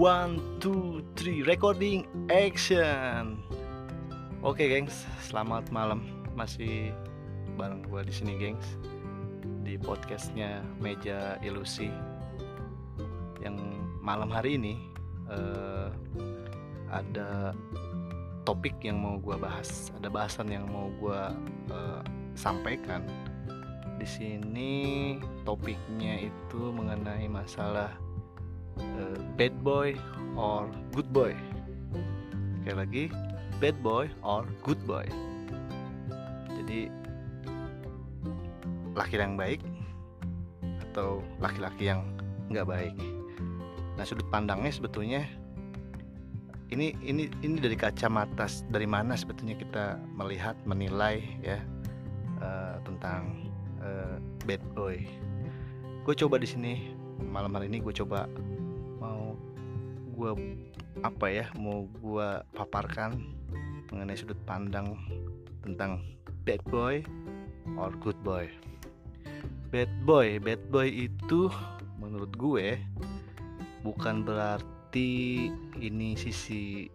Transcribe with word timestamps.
One, 0.00 0.40
two, 0.64 1.04
three, 1.12 1.44
recording 1.44 2.08
action. 2.32 3.36
Oke, 4.40 4.64
gengs, 4.64 5.04
selamat 5.28 5.68
malam. 5.68 6.24
Masih 6.32 6.96
bareng 7.60 7.84
gue 7.84 8.08
di 8.08 8.14
sini, 8.16 8.32
gengs, 8.40 8.64
di 9.60 9.76
podcastnya 9.76 10.64
Meja 10.80 11.36
Ilusi. 11.44 11.92
Yang 13.44 13.60
malam 14.00 14.32
hari 14.32 14.56
ini 14.56 14.80
uh, 15.28 15.92
ada 16.88 17.52
topik 18.48 18.80
yang 18.80 19.04
mau 19.04 19.20
gue 19.20 19.36
bahas, 19.36 19.92
ada 20.00 20.08
bahasan 20.08 20.48
yang 20.48 20.64
mau 20.72 20.88
gue 20.96 21.22
uh, 21.76 22.00
sampaikan. 22.32 23.04
Di 24.00 24.08
sini 24.08 24.72
topiknya 25.44 26.24
itu 26.24 26.72
mengenai 26.72 27.28
masalah 27.28 27.99
uh, 28.80 29.18
bad 29.36 29.54
boy 29.60 29.94
or 30.36 30.68
good 30.96 31.08
boy. 31.12 31.32
Sekali 32.60 32.76
lagi, 32.76 33.04
bad 33.60 33.76
boy 33.80 34.08
or 34.24 34.44
good 34.64 34.80
boy. 34.88 35.04
Jadi 36.60 36.92
laki 38.94 39.16
yang 39.16 39.38
baik 39.38 39.60
atau 40.90 41.22
laki-laki 41.38 41.88
yang 41.88 42.02
nggak 42.50 42.66
baik. 42.66 42.94
Nah 43.94 44.04
sudut 44.04 44.26
pandangnya 44.28 44.74
sebetulnya 44.74 45.22
ini 46.70 46.94
ini 47.02 47.26
ini 47.42 47.56
dari 47.58 47.74
kacamata 47.74 48.46
dari 48.70 48.86
mana 48.86 49.18
sebetulnya 49.18 49.58
kita 49.58 49.98
melihat 50.14 50.54
menilai 50.66 51.22
ya 51.42 51.58
uh, 52.42 52.78
tentang 52.86 53.50
uh, 53.82 54.18
bad 54.46 54.62
boy. 54.74 54.98
Gue 56.06 56.14
coba 56.16 56.38
di 56.38 56.48
sini 56.48 56.72
malam 57.20 57.52
hari 57.54 57.68
ini 57.68 57.78
gue 57.84 57.92
coba 57.92 58.26
mau 59.00 59.34
gue 60.14 60.30
apa 61.00 61.26
ya 61.32 61.48
mau 61.56 61.88
gue 61.88 62.28
paparkan 62.52 63.16
mengenai 63.90 64.14
sudut 64.14 64.36
pandang 64.44 64.94
tentang 65.64 66.04
bad 66.44 66.60
boy 66.68 67.00
or 67.80 67.90
good 67.98 68.18
boy. 68.20 68.46
Bad 69.72 69.90
boy, 70.04 70.36
bad 70.42 70.60
boy 70.68 70.88
itu 71.10 71.48
menurut 71.96 72.30
gue 72.36 72.76
bukan 73.80 74.22
berarti 74.26 75.48
ini 75.80 76.18
sisi 76.18 76.90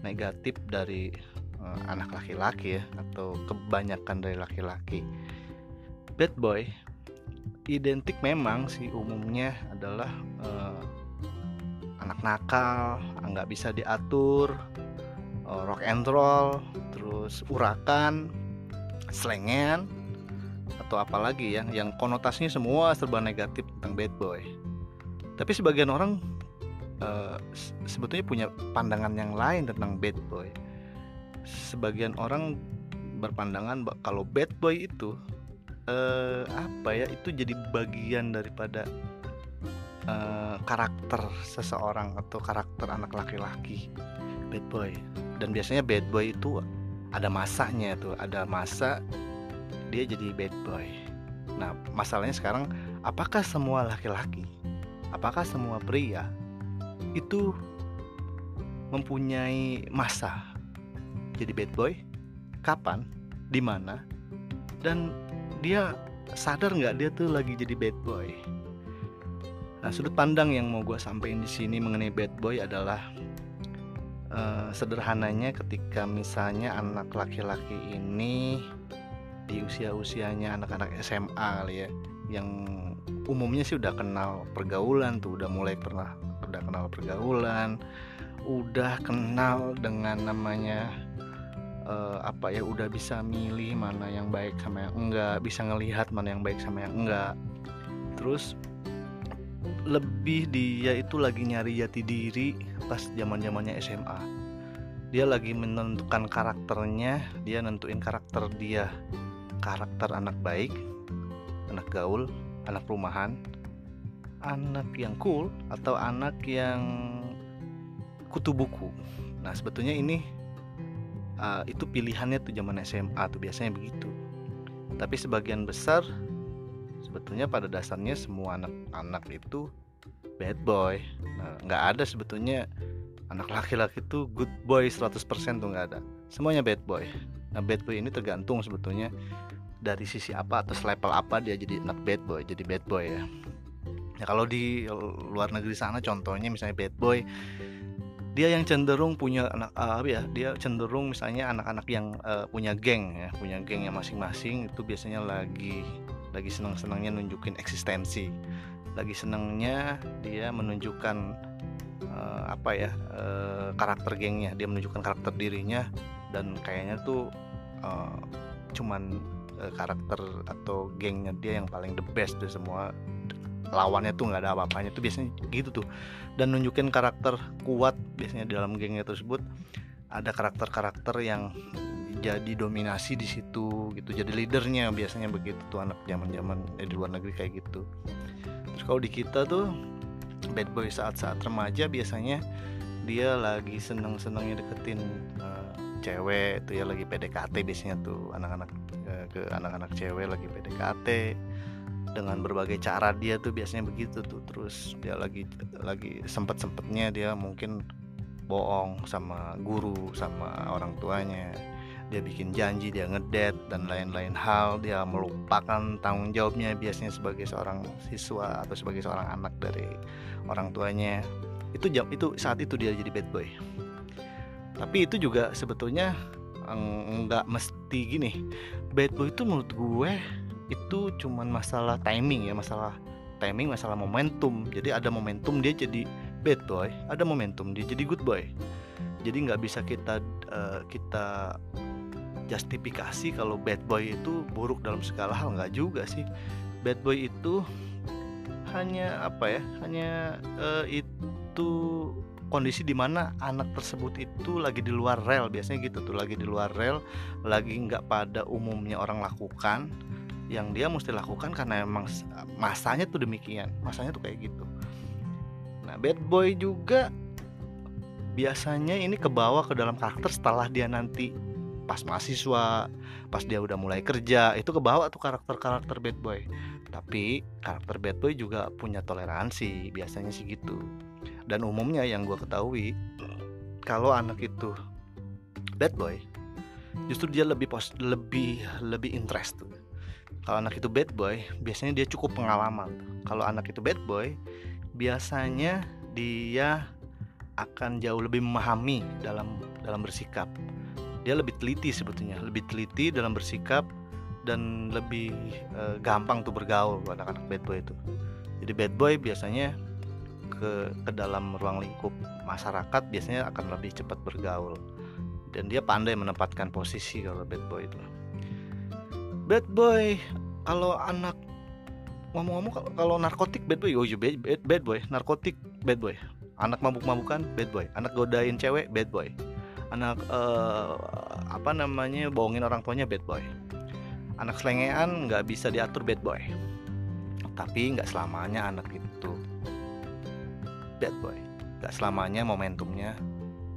negatif 0.00 0.56
dari 0.70 1.12
uh, 1.60 1.80
anak 1.90 2.12
laki-laki 2.12 2.80
ya 2.80 2.82
atau 2.96 3.36
kebanyakan 3.44 4.24
dari 4.24 4.36
laki-laki. 4.38 5.04
Bad 6.14 6.32
boy 6.38 6.64
identik 7.68 8.16
memang 8.20 8.68
sih 8.68 8.92
umumnya 8.92 9.56
adalah 9.72 10.12
uh, 10.44 11.03
anak 12.04 12.20
nakal, 12.20 13.00
nggak 13.24 13.48
bisa 13.48 13.72
diatur, 13.72 14.52
uh, 15.48 15.62
rock 15.64 15.80
and 15.80 16.04
roll, 16.04 16.60
terus 16.92 17.40
urakan, 17.48 18.28
slengen, 19.08 19.88
atau 20.84 21.00
apalagi 21.00 21.56
ya 21.56 21.64
yang 21.72 21.96
konotasinya 21.96 22.52
semua 22.52 22.92
serba 22.92 23.18
negatif 23.18 23.64
tentang 23.78 23.96
bad 23.96 24.12
boy. 24.20 24.40
Tapi 25.34 25.52
sebagian 25.56 25.90
orang 25.90 26.20
uh, 27.00 27.40
sebetulnya 27.88 28.24
punya 28.24 28.46
pandangan 28.76 29.16
yang 29.16 29.32
lain 29.34 29.66
tentang 29.66 29.98
bad 29.98 30.16
boy. 30.28 30.48
Sebagian 31.44 32.16
orang 32.20 32.56
berpandangan 33.18 33.88
kalau 34.04 34.22
bad 34.24 34.52
boy 34.60 34.84
itu 34.84 35.16
uh, 35.88 36.44
apa 36.52 36.90
ya 36.92 37.06
itu 37.08 37.32
jadi 37.32 37.52
bagian 37.72 38.32
daripada 38.36 38.84
uh, 40.08 40.56
karakter 40.64 41.20
seseorang 41.44 42.16
atau 42.18 42.38
karakter 42.40 42.88
anak 42.88 43.12
laki-laki 43.12 43.90
bad 44.48 44.64
boy. 44.70 44.92
Dan 45.42 45.50
biasanya 45.50 45.82
bad 45.82 46.06
boy 46.14 46.30
itu 46.30 46.62
ada 47.14 47.30
masanya 47.30 47.94
tuh 47.98 48.14
ada 48.18 48.46
masa 48.46 49.02
dia 49.90 50.06
jadi 50.06 50.34
bad 50.34 50.54
boy. 50.66 50.86
Nah 51.58 51.74
masalahnya 51.94 52.34
sekarang 52.34 52.70
apakah 53.06 53.42
semua 53.42 53.86
laki-laki 53.86 54.46
apakah 55.14 55.46
semua 55.46 55.78
pria 55.78 56.26
itu 57.14 57.54
mempunyai 58.90 59.86
masa 59.94 60.42
jadi 61.38 61.54
bad 61.54 61.70
boy? 61.78 61.92
Kapan? 62.66 63.06
Di 63.50 63.62
mana? 63.62 64.02
Dan 64.82 65.14
dia 65.62 65.94
sadar 66.34 66.74
nggak 66.74 66.98
dia 66.98 67.08
tuh 67.14 67.30
lagi 67.30 67.54
jadi 67.54 67.78
bad 67.78 67.96
boy 68.02 68.28
nah 69.84 69.92
sudut 69.92 70.16
pandang 70.16 70.56
yang 70.56 70.72
mau 70.72 70.80
gue 70.80 70.96
sampaikan 70.96 71.44
di 71.44 71.50
sini 71.50 71.76
mengenai 71.76 72.08
bad 72.08 72.32
boy 72.40 72.56
adalah 72.56 73.04
uh, 74.32 74.72
sederhananya 74.72 75.52
ketika 75.52 76.08
misalnya 76.08 76.72
anak 76.72 77.12
laki-laki 77.12 77.76
ini 77.92 78.64
di 79.44 79.60
usia-usianya 79.60 80.56
anak-anak 80.56 80.88
SMA 81.04 81.36
kali 81.36 81.84
ya 81.84 81.88
yang 82.32 82.64
umumnya 83.28 83.60
sih 83.60 83.76
udah 83.76 83.92
kenal 83.92 84.48
pergaulan 84.56 85.20
tuh 85.20 85.36
udah 85.36 85.52
mulai 85.52 85.76
pernah 85.76 86.16
udah 86.48 86.64
kenal 86.64 86.88
pergaulan 86.88 87.76
udah 88.48 88.96
kenal 89.04 89.76
dengan 89.76 90.32
namanya 90.32 90.88
uh, 91.84 92.24
apa 92.24 92.52
ya 92.52 92.64
udah 92.64 92.88
bisa 92.88 93.20
milih 93.20 93.76
mana 93.76 94.08
yang 94.08 94.28
baik 94.32 94.56
sama 94.60 94.88
yang 94.88 94.94
enggak 94.96 95.44
bisa 95.44 95.60
ngelihat 95.64 96.08
mana 96.12 96.32
yang 96.32 96.42
baik 96.44 96.60
sama 96.60 96.84
yang 96.84 96.94
enggak. 97.04 97.32
Terus 98.20 98.56
lebih 99.84 100.48
dia 100.48 100.96
itu 100.96 101.20
lagi 101.20 101.44
nyari 101.44 101.76
jati 101.80 102.00
diri 102.00 102.56
pas 102.88 103.04
zaman 103.16 103.40
zamannya 103.44 103.76
SMA 103.80 104.44
dia 105.14 105.30
lagi 105.30 105.54
menentukan 105.54 106.26
karakternya 106.26 107.22
dia 107.46 107.62
nentuin 107.62 108.02
karakter 108.02 108.50
dia. 108.58 108.90
Karakter 109.62 110.10
anak 110.10 110.34
baik 110.42 110.74
anak 111.70 111.86
gaul 111.94 112.26
anak 112.66 112.82
rumahan 112.90 113.38
anak 114.42 114.90
yang 114.98 115.14
cool 115.22 115.54
atau 115.70 115.94
anak 115.94 116.34
yang 116.42 116.82
kutu 118.26 118.50
buku. 118.50 118.90
Nah 119.46 119.54
sebetulnya 119.54 119.94
ini 119.94 120.18
uh, 121.38 121.62
itu 121.70 121.86
pilihannya 121.86 122.42
tuh 122.42 122.50
zaman 122.50 122.82
SMA 122.82 123.22
tuh 123.30 123.38
biasanya 123.38 123.70
begitu. 123.70 124.10
Tapi 124.98 125.14
sebagian 125.14 125.62
besar 125.62 126.02
sebetulnya 127.14 127.46
pada 127.46 127.70
dasarnya 127.70 128.18
semua 128.18 128.58
anak-anak 128.58 129.22
itu 129.30 129.70
bad 130.34 130.58
boy. 130.66 130.98
Nah 131.38 131.54
nggak 131.62 131.82
ada 131.94 132.02
sebetulnya 132.02 132.66
anak 133.30 133.46
laki-laki 133.54 134.02
itu 134.02 134.26
good 134.34 134.50
boy 134.66 134.90
100% 134.90 135.14
tuh 135.62 135.70
nggak 135.70 135.94
ada. 135.94 136.02
Semuanya 136.26 136.66
bad 136.66 136.82
boy. 136.82 137.06
Nah 137.54 137.62
bad 137.62 137.86
boy 137.86 138.02
ini 138.02 138.10
tergantung 138.10 138.66
sebetulnya 138.66 139.14
dari 139.78 140.02
sisi 140.02 140.34
apa 140.34 140.66
atau 140.66 140.74
level 140.74 141.14
apa 141.14 141.38
dia 141.38 141.54
jadi 141.54 141.78
anak 141.86 142.02
bad 142.02 142.20
boy 142.26 142.42
jadi 142.42 142.66
bad 142.66 142.82
boy 142.90 143.06
ya. 143.06 143.22
Ya 144.18 144.24
kalau 144.26 144.42
di 144.42 144.90
luar 145.30 145.54
negeri 145.54 145.78
sana 145.78 146.02
contohnya 146.02 146.50
misalnya 146.50 146.74
bad 146.74 146.98
boy 146.98 147.22
dia 148.34 148.50
yang 148.50 148.66
cenderung 148.66 149.14
punya 149.14 149.46
anak 149.54 149.70
uh, 149.78 150.02
ya 150.02 150.26
dia 150.34 150.58
cenderung 150.58 151.14
misalnya 151.14 151.54
anak-anak 151.54 151.86
yang 151.86 152.18
uh, 152.26 152.50
punya 152.50 152.74
geng 152.74 153.14
ya 153.14 153.30
punya 153.38 153.62
geng 153.62 153.86
yang 153.86 153.94
masing-masing 153.94 154.66
itu 154.66 154.82
biasanya 154.82 155.22
lagi 155.22 155.86
lagi 156.34 156.50
senang-senangnya 156.50 157.14
nunjukin 157.14 157.54
eksistensi. 157.56 158.28
Lagi 158.98 159.14
senangnya 159.14 160.02
dia 160.20 160.50
menunjukkan 160.50 161.16
uh, 162.10 162.42
apa 162.50 162.70
ya 162.74 162.90
uh, 163.14 163.70
karakter 163.78 164.18
gengnya. 164.18 164.52
Dia 164.58 164.66
menunjukkan 164.66 165.00
karakter 165.00 165.32
dirinya 165.38 165.86
dan 166.34 166.58
kayaknya 166.60 166.98
tuh 167.06 167.30
uh, 167.86 168.18
cuman 168.74 169.22
uh, 169.62 169.70
karakter 169.78 170.18
atau 170.50 170.90
gengnya 170.98 171.30
dia 171.38 171.62
yang 171.62 171.70
paling 171.70 171.94
the 171.94 172.04
best 172.12 172.36
dari 172.42 172.50
semua. 172.50 172.90
Lawannya 173.74 174.14
tuh 174.14 174.30
nggak 174.30 174.42
ada 174.42 174.54
apa-apanya. 174.58 174.90
Tuh 174.94 175.02
biasanya 175.02 175.30
gitu 175.54 175.82
tuh. 175.82 175.86
Dan 176.34 176.54
nunjukin 176.54 176.90
karakter 176.90 177.38
kuat 177.62 177.94
biasanya 178.18 178.46
dalam 178.46 178.74
gengnya 178.78 179.06
tersebut. 179.06 179.38
Ada 180.14 180.30
karakter-karakter 180.30 181.18
yang 181.26 181.50
jadi 182.24 182.52
dominasi 182.56 183.20
di 183.20 183.28
situ 183.28 183.92
gitu 183.92 184.10
jadi 184.16 184.32
leadernya 184.32 184.88
biasanya 184.88 185.28
begitu 185.28 185.60
tuh 185.68 185.84
anak 185.84 186.00
zaman-zaman 186.08 186.64
eh, 186.80 186.88
di 186.88 186.96
luar 186.96 187.12
negeri 187.12 187.36
kayak 187.36 187.52
gitu. 187.60 187.84
Terus 188.72 188.82
kalau 188.88 189.00
di 189.04 189.10
kita 189.12 189.44
tuh 189.44 189.68
bad 190.56 190.72
boy 190.72 190.88
saat-saat 190.88 191.44
remaja 191.44 191.84
biasanya 191.84 192.40
dia 193.04 193.36
lagi 193.36 193.76
seneng-senengnya 193.76 194.64
deketin 194.64 195.00
uh, 195.36 195.76
cewek 196.00 196.64
tuh 196.64 196.80
ya 196.80 196.84
lagi 196.88 197.04
PDKT 197.04 197.54
biasanya 197.60 197.96
tuh 198.00 198.32
anak-anak 198.32 198.70
uh, 199.04 199.24
ke 199.28 199.40
anak-anak 199.52 199.92
cewek 199.92 200.24
lagi 200.24 200.46
PDKT 200.48 201.08
dengan 202.16 202.40
berbagai 202.40 202.80
cara 202.80 203.12
dia 203.12 203.36
tuh 203.36 203.52
biasanya 203.52 203.84
begitu 203.84 204.24
tuh. 204.24 204.40
Terus 204.48 204.96
dia 205.04 205.12
lagi 205.20 205.44
lagi 205.76 206.24
sempet 206.24 206.56
sempetnya 206.56 207.12
dia 207.12 207.36
mungkin 207.36 207.84
bohong 208.44 209.04
sama 209.08 209.56
guru 209.60 210.12
sama 210.12 210.68
orang 210.68 210.96
tuanya 211.00 211.52
dia 212.12 212.20
bikin 212.20 212.52
janji 212.52 212.92
dia 212.92 213.08
ngedet 213.08 213.56
dan 213.72 213.88
lain-lain 213.88 214.36
hal. 214.36 214.78
Dia 214.78 215.02
melupakan 215.02 215.96
tanggung 216.04 216.30
jawabnya 216.36 216.76
biasanya 216.76 217.10
sebagai 217.10 217.48
seorang 217.48 217.82
siswa 218.06 218.62
atau 218.62 218.74
sebagai 218.76 219.00
seorang 219.02 219.26
anak 219.34 219.54
dari 219.58 219.88
orang 220.46 220.70
tuanya. 220.70 221.24
Itu 221.72 221.90
jam 221.90 222.06
itu 222.12 222.36
saat 222.36 222.60
itu 222.60 222.76
dia 222.76 222.92
jadi 222.94 223.10
bad 223.10 223.28
boy. 223.32 223.48
Tapi 224.74 225.06
itu 225.08 225.16
juga 225.16 225.50
sebetulnya 225.56 226.14
nggak 227.24 227.44
mesti 227.48 228.00
gini. 228.06 228.32
Bad 228.92 229.16
boy 229.16 229.32
itu 229.32 229.42
menurut 229.42 229.70
gue 229.74 230.12
itu 230.72 231.12
cuman 231.20 231.52
masalah 231.52 232.00
timing 232.00 232.48
ya 232.48 232.54
masalah 232.56 232.94
timing 233.42 233.72
masalah 233.72 233.96
momentum. 233.98 234.68
Jadi 234.70 234.92
ada 234.92 235.08
momentum 235.08 235.58
dia 235.64 235.74
jadi 235.74 236.06
bad 236.44 236.62
boy 236.68 236.92
ada 237.08 237.24
momentum 237.24 237.72
dia 237.74 237.82
jadi 237.88 238.04
good 238.06 238.22
boy. 238.22 238.44
Jadi 239.24 239.48
nggak 239.48 239.60
bisa 239.64 239.80
kita 239.80 240.20
uh, 240.52 240.84
kita 240.92 241.56
justifikasi 242.54 243.34
kalau 243.34 243.58
bad 243.58 243.82
boy 243.90 244.14
itu 244.14 244.46
buruk 244.54 244.80
dalam 244.86 245.02
segala 245.02 245.34
hal 245.34 245.52
nggak 245.58 245.74
juga 245.74 246.06
sih. 246.06 246.22
Bad 246.86 247.02
boy 247.02 247.26
itu 247.26 247.66
hanya 248.70 249.22
apa 249.26 249.58
ya 249.58 249.62
hanya 249.82 250.10
uh, 250.58 250.86
itu 250.86 251.70
kondisi 252.50 252.86
di 252.86 252.94
mana 252.94 253.34
anak 253.42 253.70
tersebut 253.74 254.14
itu 254.22 254.62
lagi 254.62 254.78
di 254.78 254.94
luar 254.94 255.18
rel 255.26 255.50
biasanya 255.50 255.90
gitu 255.90 256.06
tuh 256.06 256.14
lagi 256.14 256.38
di 256.38 256.46
luar 256.46 256.70
rel 256.78 257.02
lagi 257.42 257.74
nggak 257.74 258.06
pada 258.06 258.46
umumnya 258.46 259.02
orang 259.02 259.18
lakukan. 259.18 259.90
Yang 260.52 260.66
dia 260.76 260.86
mesti 260.92 261.10
lakukan 261.10 261.56
karena 261.56 261.82
emang 261.82 262.04
masanya 262.60 263.08
tuh 263.08 263.24
demikian 263.24 263.72
masanya 263.80 264.14
tuh 264.14 264.22
kayak 264.22 264.46
gitu. 264.46 264.64
Nah 265.88 265.96
bad 265.98 266.20
boy 266.28 266.52
juga 266.54 267.08
biasanya 268.34 268.98
ini 268.98 269.14
kebawa 269.14 269.62
ke 269.62 269.78
dalam 269.78 269.94
karakter 269.94 270.26
setelah 270.26 270.66
dia 270.66 270.90
nanti 270.90 271.32
pas 271.84 272.00
mahasiswa 272.04 272.88
pas 273.28 273.42
dia 273.44 273.60
udah 273.60 273.76
mulai 273.76 274.00
kerja 274.00 274.56
itu 274.56 274.72
kebawa 274.72 275.12
tuh 275.12 275.20
karakter-karakter 275.20 276.00
bad 276.00 276.18
boy. 276.20 276.40
Tapi 276.88 277.42
karakter 277.60 277.96
bad 277.98 278.16
boy 278.22 278.32
juga 278.32 278.70
punya 278.74 279.04
toleransi 279.04 279.92
biasanya 279.92 280.32
sih 280.32 280.48
gitu. 280.48 280.80
Dan 281.44 281.64
umumnya 281.66 282.06
yang 282.06 282.24
gue 282.24 282.36
ketahui 282.40 282.96
kalau 283.84 284.16
anak 284.16 284.40
itu 284.40 284.72
bad 285.76 285.92
boy 285.94 286.16
justru 287.10 287.28
dia 287.28 287.44
lebih 287.44 287.68
pos 287.68 287.92
lebih 288.00 288.62
lebih 288.80 289.12
interest 289.12 289.60
tuh. 289.60 289.70
Kalau 290.44 290.60
anak 290.60 290.76
itu 290.76 290.88
bad 290.88 291.12
boy 291.16 291.40
biasanya 291.64 291.96
dia 291.96 292.06
cukup 292.08 292.36
pengalaman. 292.36 292.92
Kalau 293.24 293.44
anak 293.44 293.68
itu 293.72 293.80
bad 293.80 293.98
boy 294.08 294.36
biasanya 294.96 295.84
dia 296.14 296.86
akan 297.54 298.02
jauh 298.02 298.22
lebih 298.22 298.42
memahami 298.42 299.02
dalam 299.22 299.58
dalam 299.82 300.02
bersikap 300.02 300.46
dia 301.24 301.32
lebih 301.32 301.56
teliti 301.56 301.90
sebetulnya 301.90 302.36
lebih 302.44 302.62
teliti 302.68 303.08
dalam 303.08 303.32
bersikap 303.32 303.82
dan 304.44 304.92
lebih 304.92 305.32
uh, 305.72 305.96
gampang 306.04 306.44
tuh 306.44 306.52
bergaul 306.52 307.00
anak-anak 307.08 307.40
bad 307.48 307.62
boy 307.64 307.80
itu. 307.80 307.96
Jadi 308.60 308.72
bad 308.76 308.92
boy 309.00 309.16
biasanya 309.16 309.72
ke 310.52 310.92
ke 311.08 311.10
dalam 311.16 311.56
ruang 311.56 311.80
lingkup 311.80 312.12
masyarakat 312.44 313.02
biasanya 313.08 313.48
akan 313.48 313.72
lebih 313.72 313.96
cepat 313.96 314.20
bergaul. 314.22 314.76
Dan 315.56 315.72
dia 315.72 315.80
pandai 315.80 316.12
menempatkan 316.12 316.68
posisi 316.68 317.24
kalau 317.24 317.42
bad 317.48 317.64
boy 317.72 317.88
itu. 317.88 317.98
Bad 319.48 319.64
boy 319.72 320.20
kalau 320.68 321.00
anak 321.00 321.36
ngomong-ngomong 322.36 322.72
kalau 323.00 323.16
narkotik 323.16 323.64
bad 323.64 323.80
boy 323.80 323.96
oh 323.96 324.04
iya 324.04 324.20
bad, 324.20 324.36
bad, 324.44 324.60
bad 324.68 324.82
boy 324.84 325.00
narkotik 325.08 325.56
bad 325.88 325.96
boy. 325.96 326.12
Anak 326.60 326.84
mabuk-mabukan 326.84 327.48
bad 327.56 327.72
boy. 327.72 327.88
Anak 327.96 328.12
godain 328.12 328.60
cewek 328.60 328.92
bad 328.92 329.08
boy 329.08 329.32
anak 329.92 330.16
uh, 330.30 330.96
apa 331.50 331.70
namanya 331.76 332.30
bohongin 332.32 332.64
orang 332.64 332.80
tuanya 332.80 333.04
bad 333.04 333.20
boy. 333.26 333.42
Anak 334.40 334.58
selengean 334.60 335.28
nggak 335.28 335.44
bisa 335.48 335.68
diatur 335.68 336.06
bad 336.06 336.20
boy. 336.24 336.40
Tapi 337.54 337.94
nggak 337.94 338.08
selamanya 338.08 338.70
anak 338.70 338.88
itu 338.92 339.32
bad 340.98 341.14
boy. 341.20 341.36
Gak 341.84 342.00
selamanya 342.00 342.40
momentumnya 342.48 343.12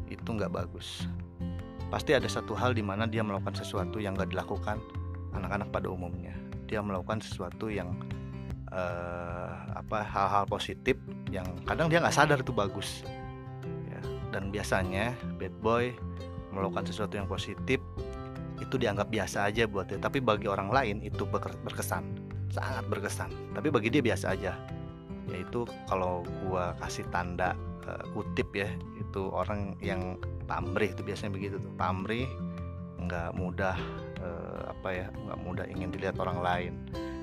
itu 0.07 0.23
nggak 0.23 0.53
bagus. 0.53 1.03
Pasti 1.91 2.15
ada 2.15 2.27
satu 2.27 2.55
hal 2.55 2.71
di 2.71 2.83
mana 2.83 3.03
dia 3.03 3.23
melakukan 3.23 3.55
sesuatu 3.55 3.99
yang 3.99 4.15
gak 4.15 4.31
dilakukan 4.31 4.79
anak-anak 5.35 5.71
pada 5.71 5.87
umumnya. 5.91 6.35
Dia 6.67 6.83
melakukan 6.83 7.23
sesuatu 7.23 7.71
yang 7.71 7.95
uh, 8.71 9.51
apa 9.75 10.03
hal-hal 10.03 10.43
positif 10.47 10.99
yang 11.31 11.47
kadang 11.63 11.87
dia 11.91 11.99
nggak 12.03 12.15
sadar 12.15 12.39
itu 12.39 12.51
bagus 12.51 13.03
dan 14.31 14.51
biasanya 14.51 15.15
bad 15.39 15.53
boy 15.63 15.95
melakukan 16.51 16.87
sesuatu 16.89 17.15
yang 17.15 17.29
positif 17.29 17.79
itu 18.57 18.75
dianggap 18.75 19.13
biasa 19.13 19.47
aja 19.47 19.69
buat 19.69 19.87
dia. 19.87 20.01
Tapi 20.01 20.17
bagi 20.17 20.49
orang 20.49 20.73
lain 20.73 20.97
itu 21.05 21.23
berkesan 21.29 22.03
sangat 22.49 22.85
berkesan. 22.89 23.29
Tapi 23.53 23.67
bagi 23.69 23.93
dia 23.93 24.01
biasa 24.01 24.33
aja. 24.33 24.57
Yaitu 25.29 25.67
kalau 25.85 26.23
gua 26.47 26.73
kasih 26.81 27.05
tanda 27.11 27.53
uh, 27.85 28.03
kutip 28.15 28.49
ya 28.55 28.69
itu 28.97 29.29
orang 29.29 29.75
yang 29.83 30.17
pamrih 30.47 30.91
itu 30.91 31.05
biasanya 31.05 31.31
begitu 31.35 31.55
tuh. 31.61 31.71
Pamrih 31.77 32.25
nggak 32.97 33.37
mudah 33.37 33.77
uh, 34.19 34.73
apa 34.73 34.89
ya 34.89 35.07
nggak 35.13 35.39
mudah 35.45 35.65
ingin 35.69 35.93
dilihat 35.93 36.17
orang 36.17 36.41
lain. 36.41 36.73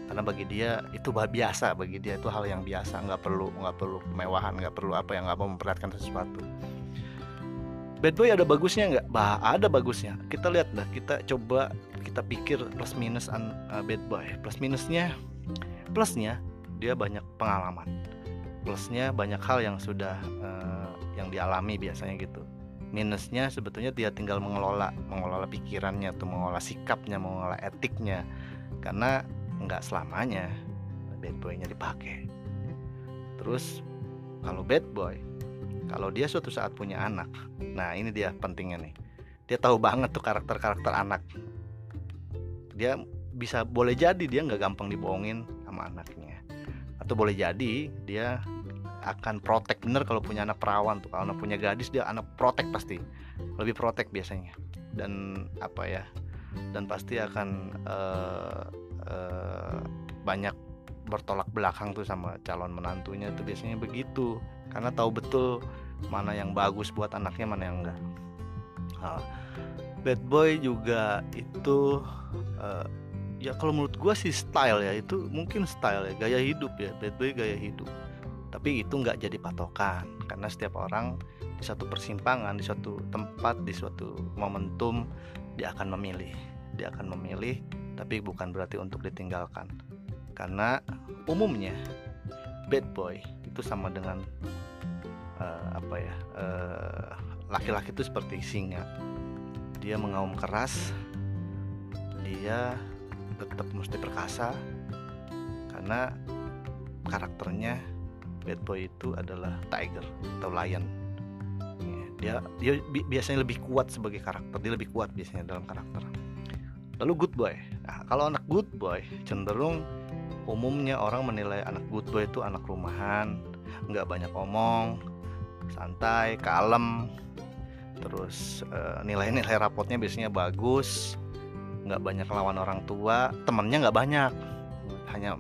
Karena 0.04 0.20
bagi 0.20 0.44
dia 0.46 0.84
itu 0.94 1.10
biasa. 1.10 1.74
Bagi 1.74 1.98
dia 1.98 2.20
itu 2.20 2.28
hal 2.30 2.44
yang 2.46 2.62
biasa. 2.62 3.02
Nggak 3.02 3.24
perlu 3.24 3.50
nggak 3.58 3.76
perlu 3.80 3.98
kemewahan 4.04 4.54
nggak 4.60 4.74
perlu 4.76 4.92
apa 4.94 5.10
yang 5.16 5.26
nggak 5.26 5.38
mau 5.40 5.48
memperlihatkan 5.50 5.90
sesuatu 5.96 6.44
bad 8.04 8.20
boy 8.20 8.28
ada 8.28 8.44
bagusnya 8.44 8.84
nggak? 8.92 9.06
Bah 9.08 9.40
ada 9.40 9.64
bagusnya. 9.64 10.20
Kita 10.28 10.52
lihat 10.52 10.68
dah 10.76 10.84
kita 10.92 11.24
coba 11.24 11.72
kita 12.04 12.20
pikir 12.20 12.60
plus 12.76 12.92
minus 12.92 13.32
an, 13.32 13.56
uh, 13.72 13.80
bad 13.80 14.04
boy. 14.12 14.28
Plus 14.44 14.60
minusnya 14.60 15.16
plusnya 15.96 16.36
dia 16.84 16.92
banyak 16.92 17.24
pengalaman. 17.40 18.04
Plusnya 18.60 19.08
banyak 19.08 19.40
hal 19.40 19.64
yang 19.64 19.76
sudah 19.80 20.20
uh, 20.44 20.92
yang 21.16 21.32
dialami 21.32 21.80
biasanya 21.80 22.20
gitu. 22.20 22.44
Minusnya 22.92 23.48
sebetulnya 23.48 23.88
dia 23.88 24.12
tinggal 24.12 24.36
mengelola 24.36 24.92
mengelola 25.08 25.48
pikirannya 25.48 26.12
atau 26.12 26.28
mengelola 26.28 26.60
sikapnya 26.60 27.16
mengelola 27.16 27.56
etiknya. 27.64 28.28
Karena 28.84 29.24
nggak 29.64 29.80
selamanya 29.80 30.52
bad 31.24 31.40
boynya 31.40 31.64
dipakai. 31.64 32.28
Terus 33.40 33.80
kalau 34.44 34.60
bad 34.60 34.84
boy 34.92 35.16
kalau 35.90 36.08
dia 36.10 36.26
suatu 36.26 36.48
saat 36.48 36.72
punya 36.74 37.02
anak 37.02 37.28
nah 37.74 37.92
ini 37.94 38.10
dia 38.14 38.32
pentingnya 38.34 38.78
nih. 38.80 38.94
Dia 39.44 39.60
tahu 39.60 39.76
banget 39.76 40.08
tuh 40.14 40.24
karakter-karakter 40.24 40.92
anak. 40.92 41.20
Dia 42.72 42.96
bisa 43.36 43.66
boleh 43.66 43.92
jadi 43.92 44.24
dia 44.24 44.40
nggak 44.40 44.60
gampang 44.62 44.88
dibohongin 44.88 45.44
sama 45.68 45.92
anaknya. 45.92 46.40
Atau 46.96 47.12
boleh 47.12 47.36
jadi 47.36 47.92
dia 48.08 48.40
akan 49.04 49.44
protek 49.44 49.84
bener 49.84 50.08
kalau 50.08 50.24
punya 50.24 50.48
anak 50.48 50.56
perawan 50.56 51.04
tuh. 51.04 51.12
Kalau 51.12 51.28
anak 51.28 51.36
punya 51.36 51.60
gadis 51.60 51.92
dia 51.92 52.08
anak 52.08 52.24
protek 52.40 52.72
pasti. 52.72 52.96
Lebih 53.60 53.76
protek 53.76 54.08
biasanya. 54.08 54.56
Dan 54.96 55.44
apa 55.60 55.84
ya 55.84 56.04
dan 56.72 56.86
pasti 56.86 57.18
akan 57.18 57.48
uh, 57.86 58.64
uh, 59.10 59.78
banyak 60.22 60.54
bertolak 61.04 61.48
belakang 61.52 61.92
tuh 61.92 62.06
sama 62.06 62.40
calon 62.46 62.72
menantunya 62.72 63.28
itu 63.28 63.44
biasanya 63.44 63.76
begitu 63.76 64.40
karena 64.70 64.90
tahu 64.92 65.10
betul 65.10 65.48
mana 66.08 66.36
yang 66.36 66.52
bagus 66.52 66.92
buat 66.92 67.12
anaknya 67.16 67.46
mana 67.48 67.62
yang 67.64 67.76
enggak. 67.84 68.00
Nah, 69.00 69.20
bad 70.04 70.20
boy 70.28 70.60
juga 70.60 71.24
itu 71.32 72.00
uh, 72.60 72.86
ya 73.40 73.52
kalau 73.56 73.72
menurut 73.76 73.96
gue 73.96 74.14
sih 74.16 74.32
style 74.32 74.80
ya 74.80 74.96
itu 74.96 75.28
mungkin 75.28 75.68
style 75.68 76.08
ya 76.08 76.14
gaya 76.16 76.38
hidup 76.40 76.72
ya. 76.76 76.92
Bad 77.00 77.16
boy 77.16 77.32
gaya 77.32 77.56
hidup. 77.56 77.88
Tapi 78.52 78.84
itu 78.84 78.94
nggak 78.94 79.20
jadi 79.20 79.36
patokan. 79.40 80.06
Karena 80.28 80.46
setiap 80.48 80.78
orang 80.78 81.20
di 81.40 81.64
satu 81.64 81.84
persimpangan 81.88 82.56
di 82.56 82.64
suatu 82.64 83.00
tempat 83.12 83.62
di 83.64 83.72
suatu 83.72 84.16
momentum 84.36 85.08
dia 85.56 85.72
akan 85.76 85.96
memilih. 85.96 86.32
Dia 86.74 86.90
akan 86.90 87.14
memilih 87.16 87.60
tapi 87.94 88.18
bukan 88.18 88.50
berarti 88.50 88.80
untuk 88.80 89.04
ditinggalkan. 89.04 89.70
Karena 90.34 90.82
umumnya 91.30 91.72
bad 92.66 92.90
boy 92.96 93.20
itu 93.54 93.62
sama 93.62 93.86
dengan 93.86 94.18
uh, 95.38 95.68
apa 95.78 95.96
ya 96.02 96.14
uh, 96.34 97.10
laki-laki 97.46 97.94
itu 97.94 98.02
seperti 98.02 98.42
singa. 98.42 98.82
Dia 99.78 99.94
mengaum 99.94 100.34
keras 100.34 100.90
dia 102.26 102.74
tetap 103.38 103.68
mesti 103.70 103.94
perkasa 103.94 104.50
karena 105.70 106.10
karakternya 107.06 107.78
bad 108.42 108.58
boy 108.66 108.90
itu 108.90 109.14
adalah 109.14 109.54
tiger 109.70 110.02
atau 110.40 110.50
lion. 110.50 110.84
Dia 112.18 112.40
dia 112.56 112.80
biasanya 112.88 113.44
lebih 113.44 113.60
kuat 113.68 113.92
sebagai 113.92 114.18
karakter 114.18 114.56
dia 114.64 114.72
lebih 114.72 114.88
kuat 114.90 115.12
biasanya 115.12 115.44
dalam 115.44 115.68
karakter. 115.68 116.02
Lalu 117.02 117.12
good 117.26 117.34
boy. 117.36 117.54
Nah, 117.84 118.00
kalau 118.08 118.32
anak 118.32 118.42
good 118.48 118.66
boy 118.80 119.04
cenderung 119.28 119.84
umumnya 120.44 121.00
orang 121.00 121.28
menilai 121.28 121.64
anak 121.64 121.84
good 121.88 122.06
boy 122.12 122.24
itu 122.24 122.40
anak 122.44 122.64
rumahan 122.64 123.40
nggak 123.88 124.06
banyak 124.08 124.32
omong 124.32 125.00
santai 125.72 126.36
kalem. 126.40 127.08
Terus 128.00 128.60
uh, 128.68 129.00
nilai-nilai 129.06 129.56
rapotnya 129.56 129.96
biasanya 129.96 130.28
bagus 130.28 131.16
nggak 131.84 132.00
banyak 132.00 132.28
lawan 132.32 132.56
orang 132.56 132.80
tua 132.88 133.32
temennya 133.48 133.88
nggak 133.88 133.96
banyak. 133.96 134.32
Hanya 135.12 135.36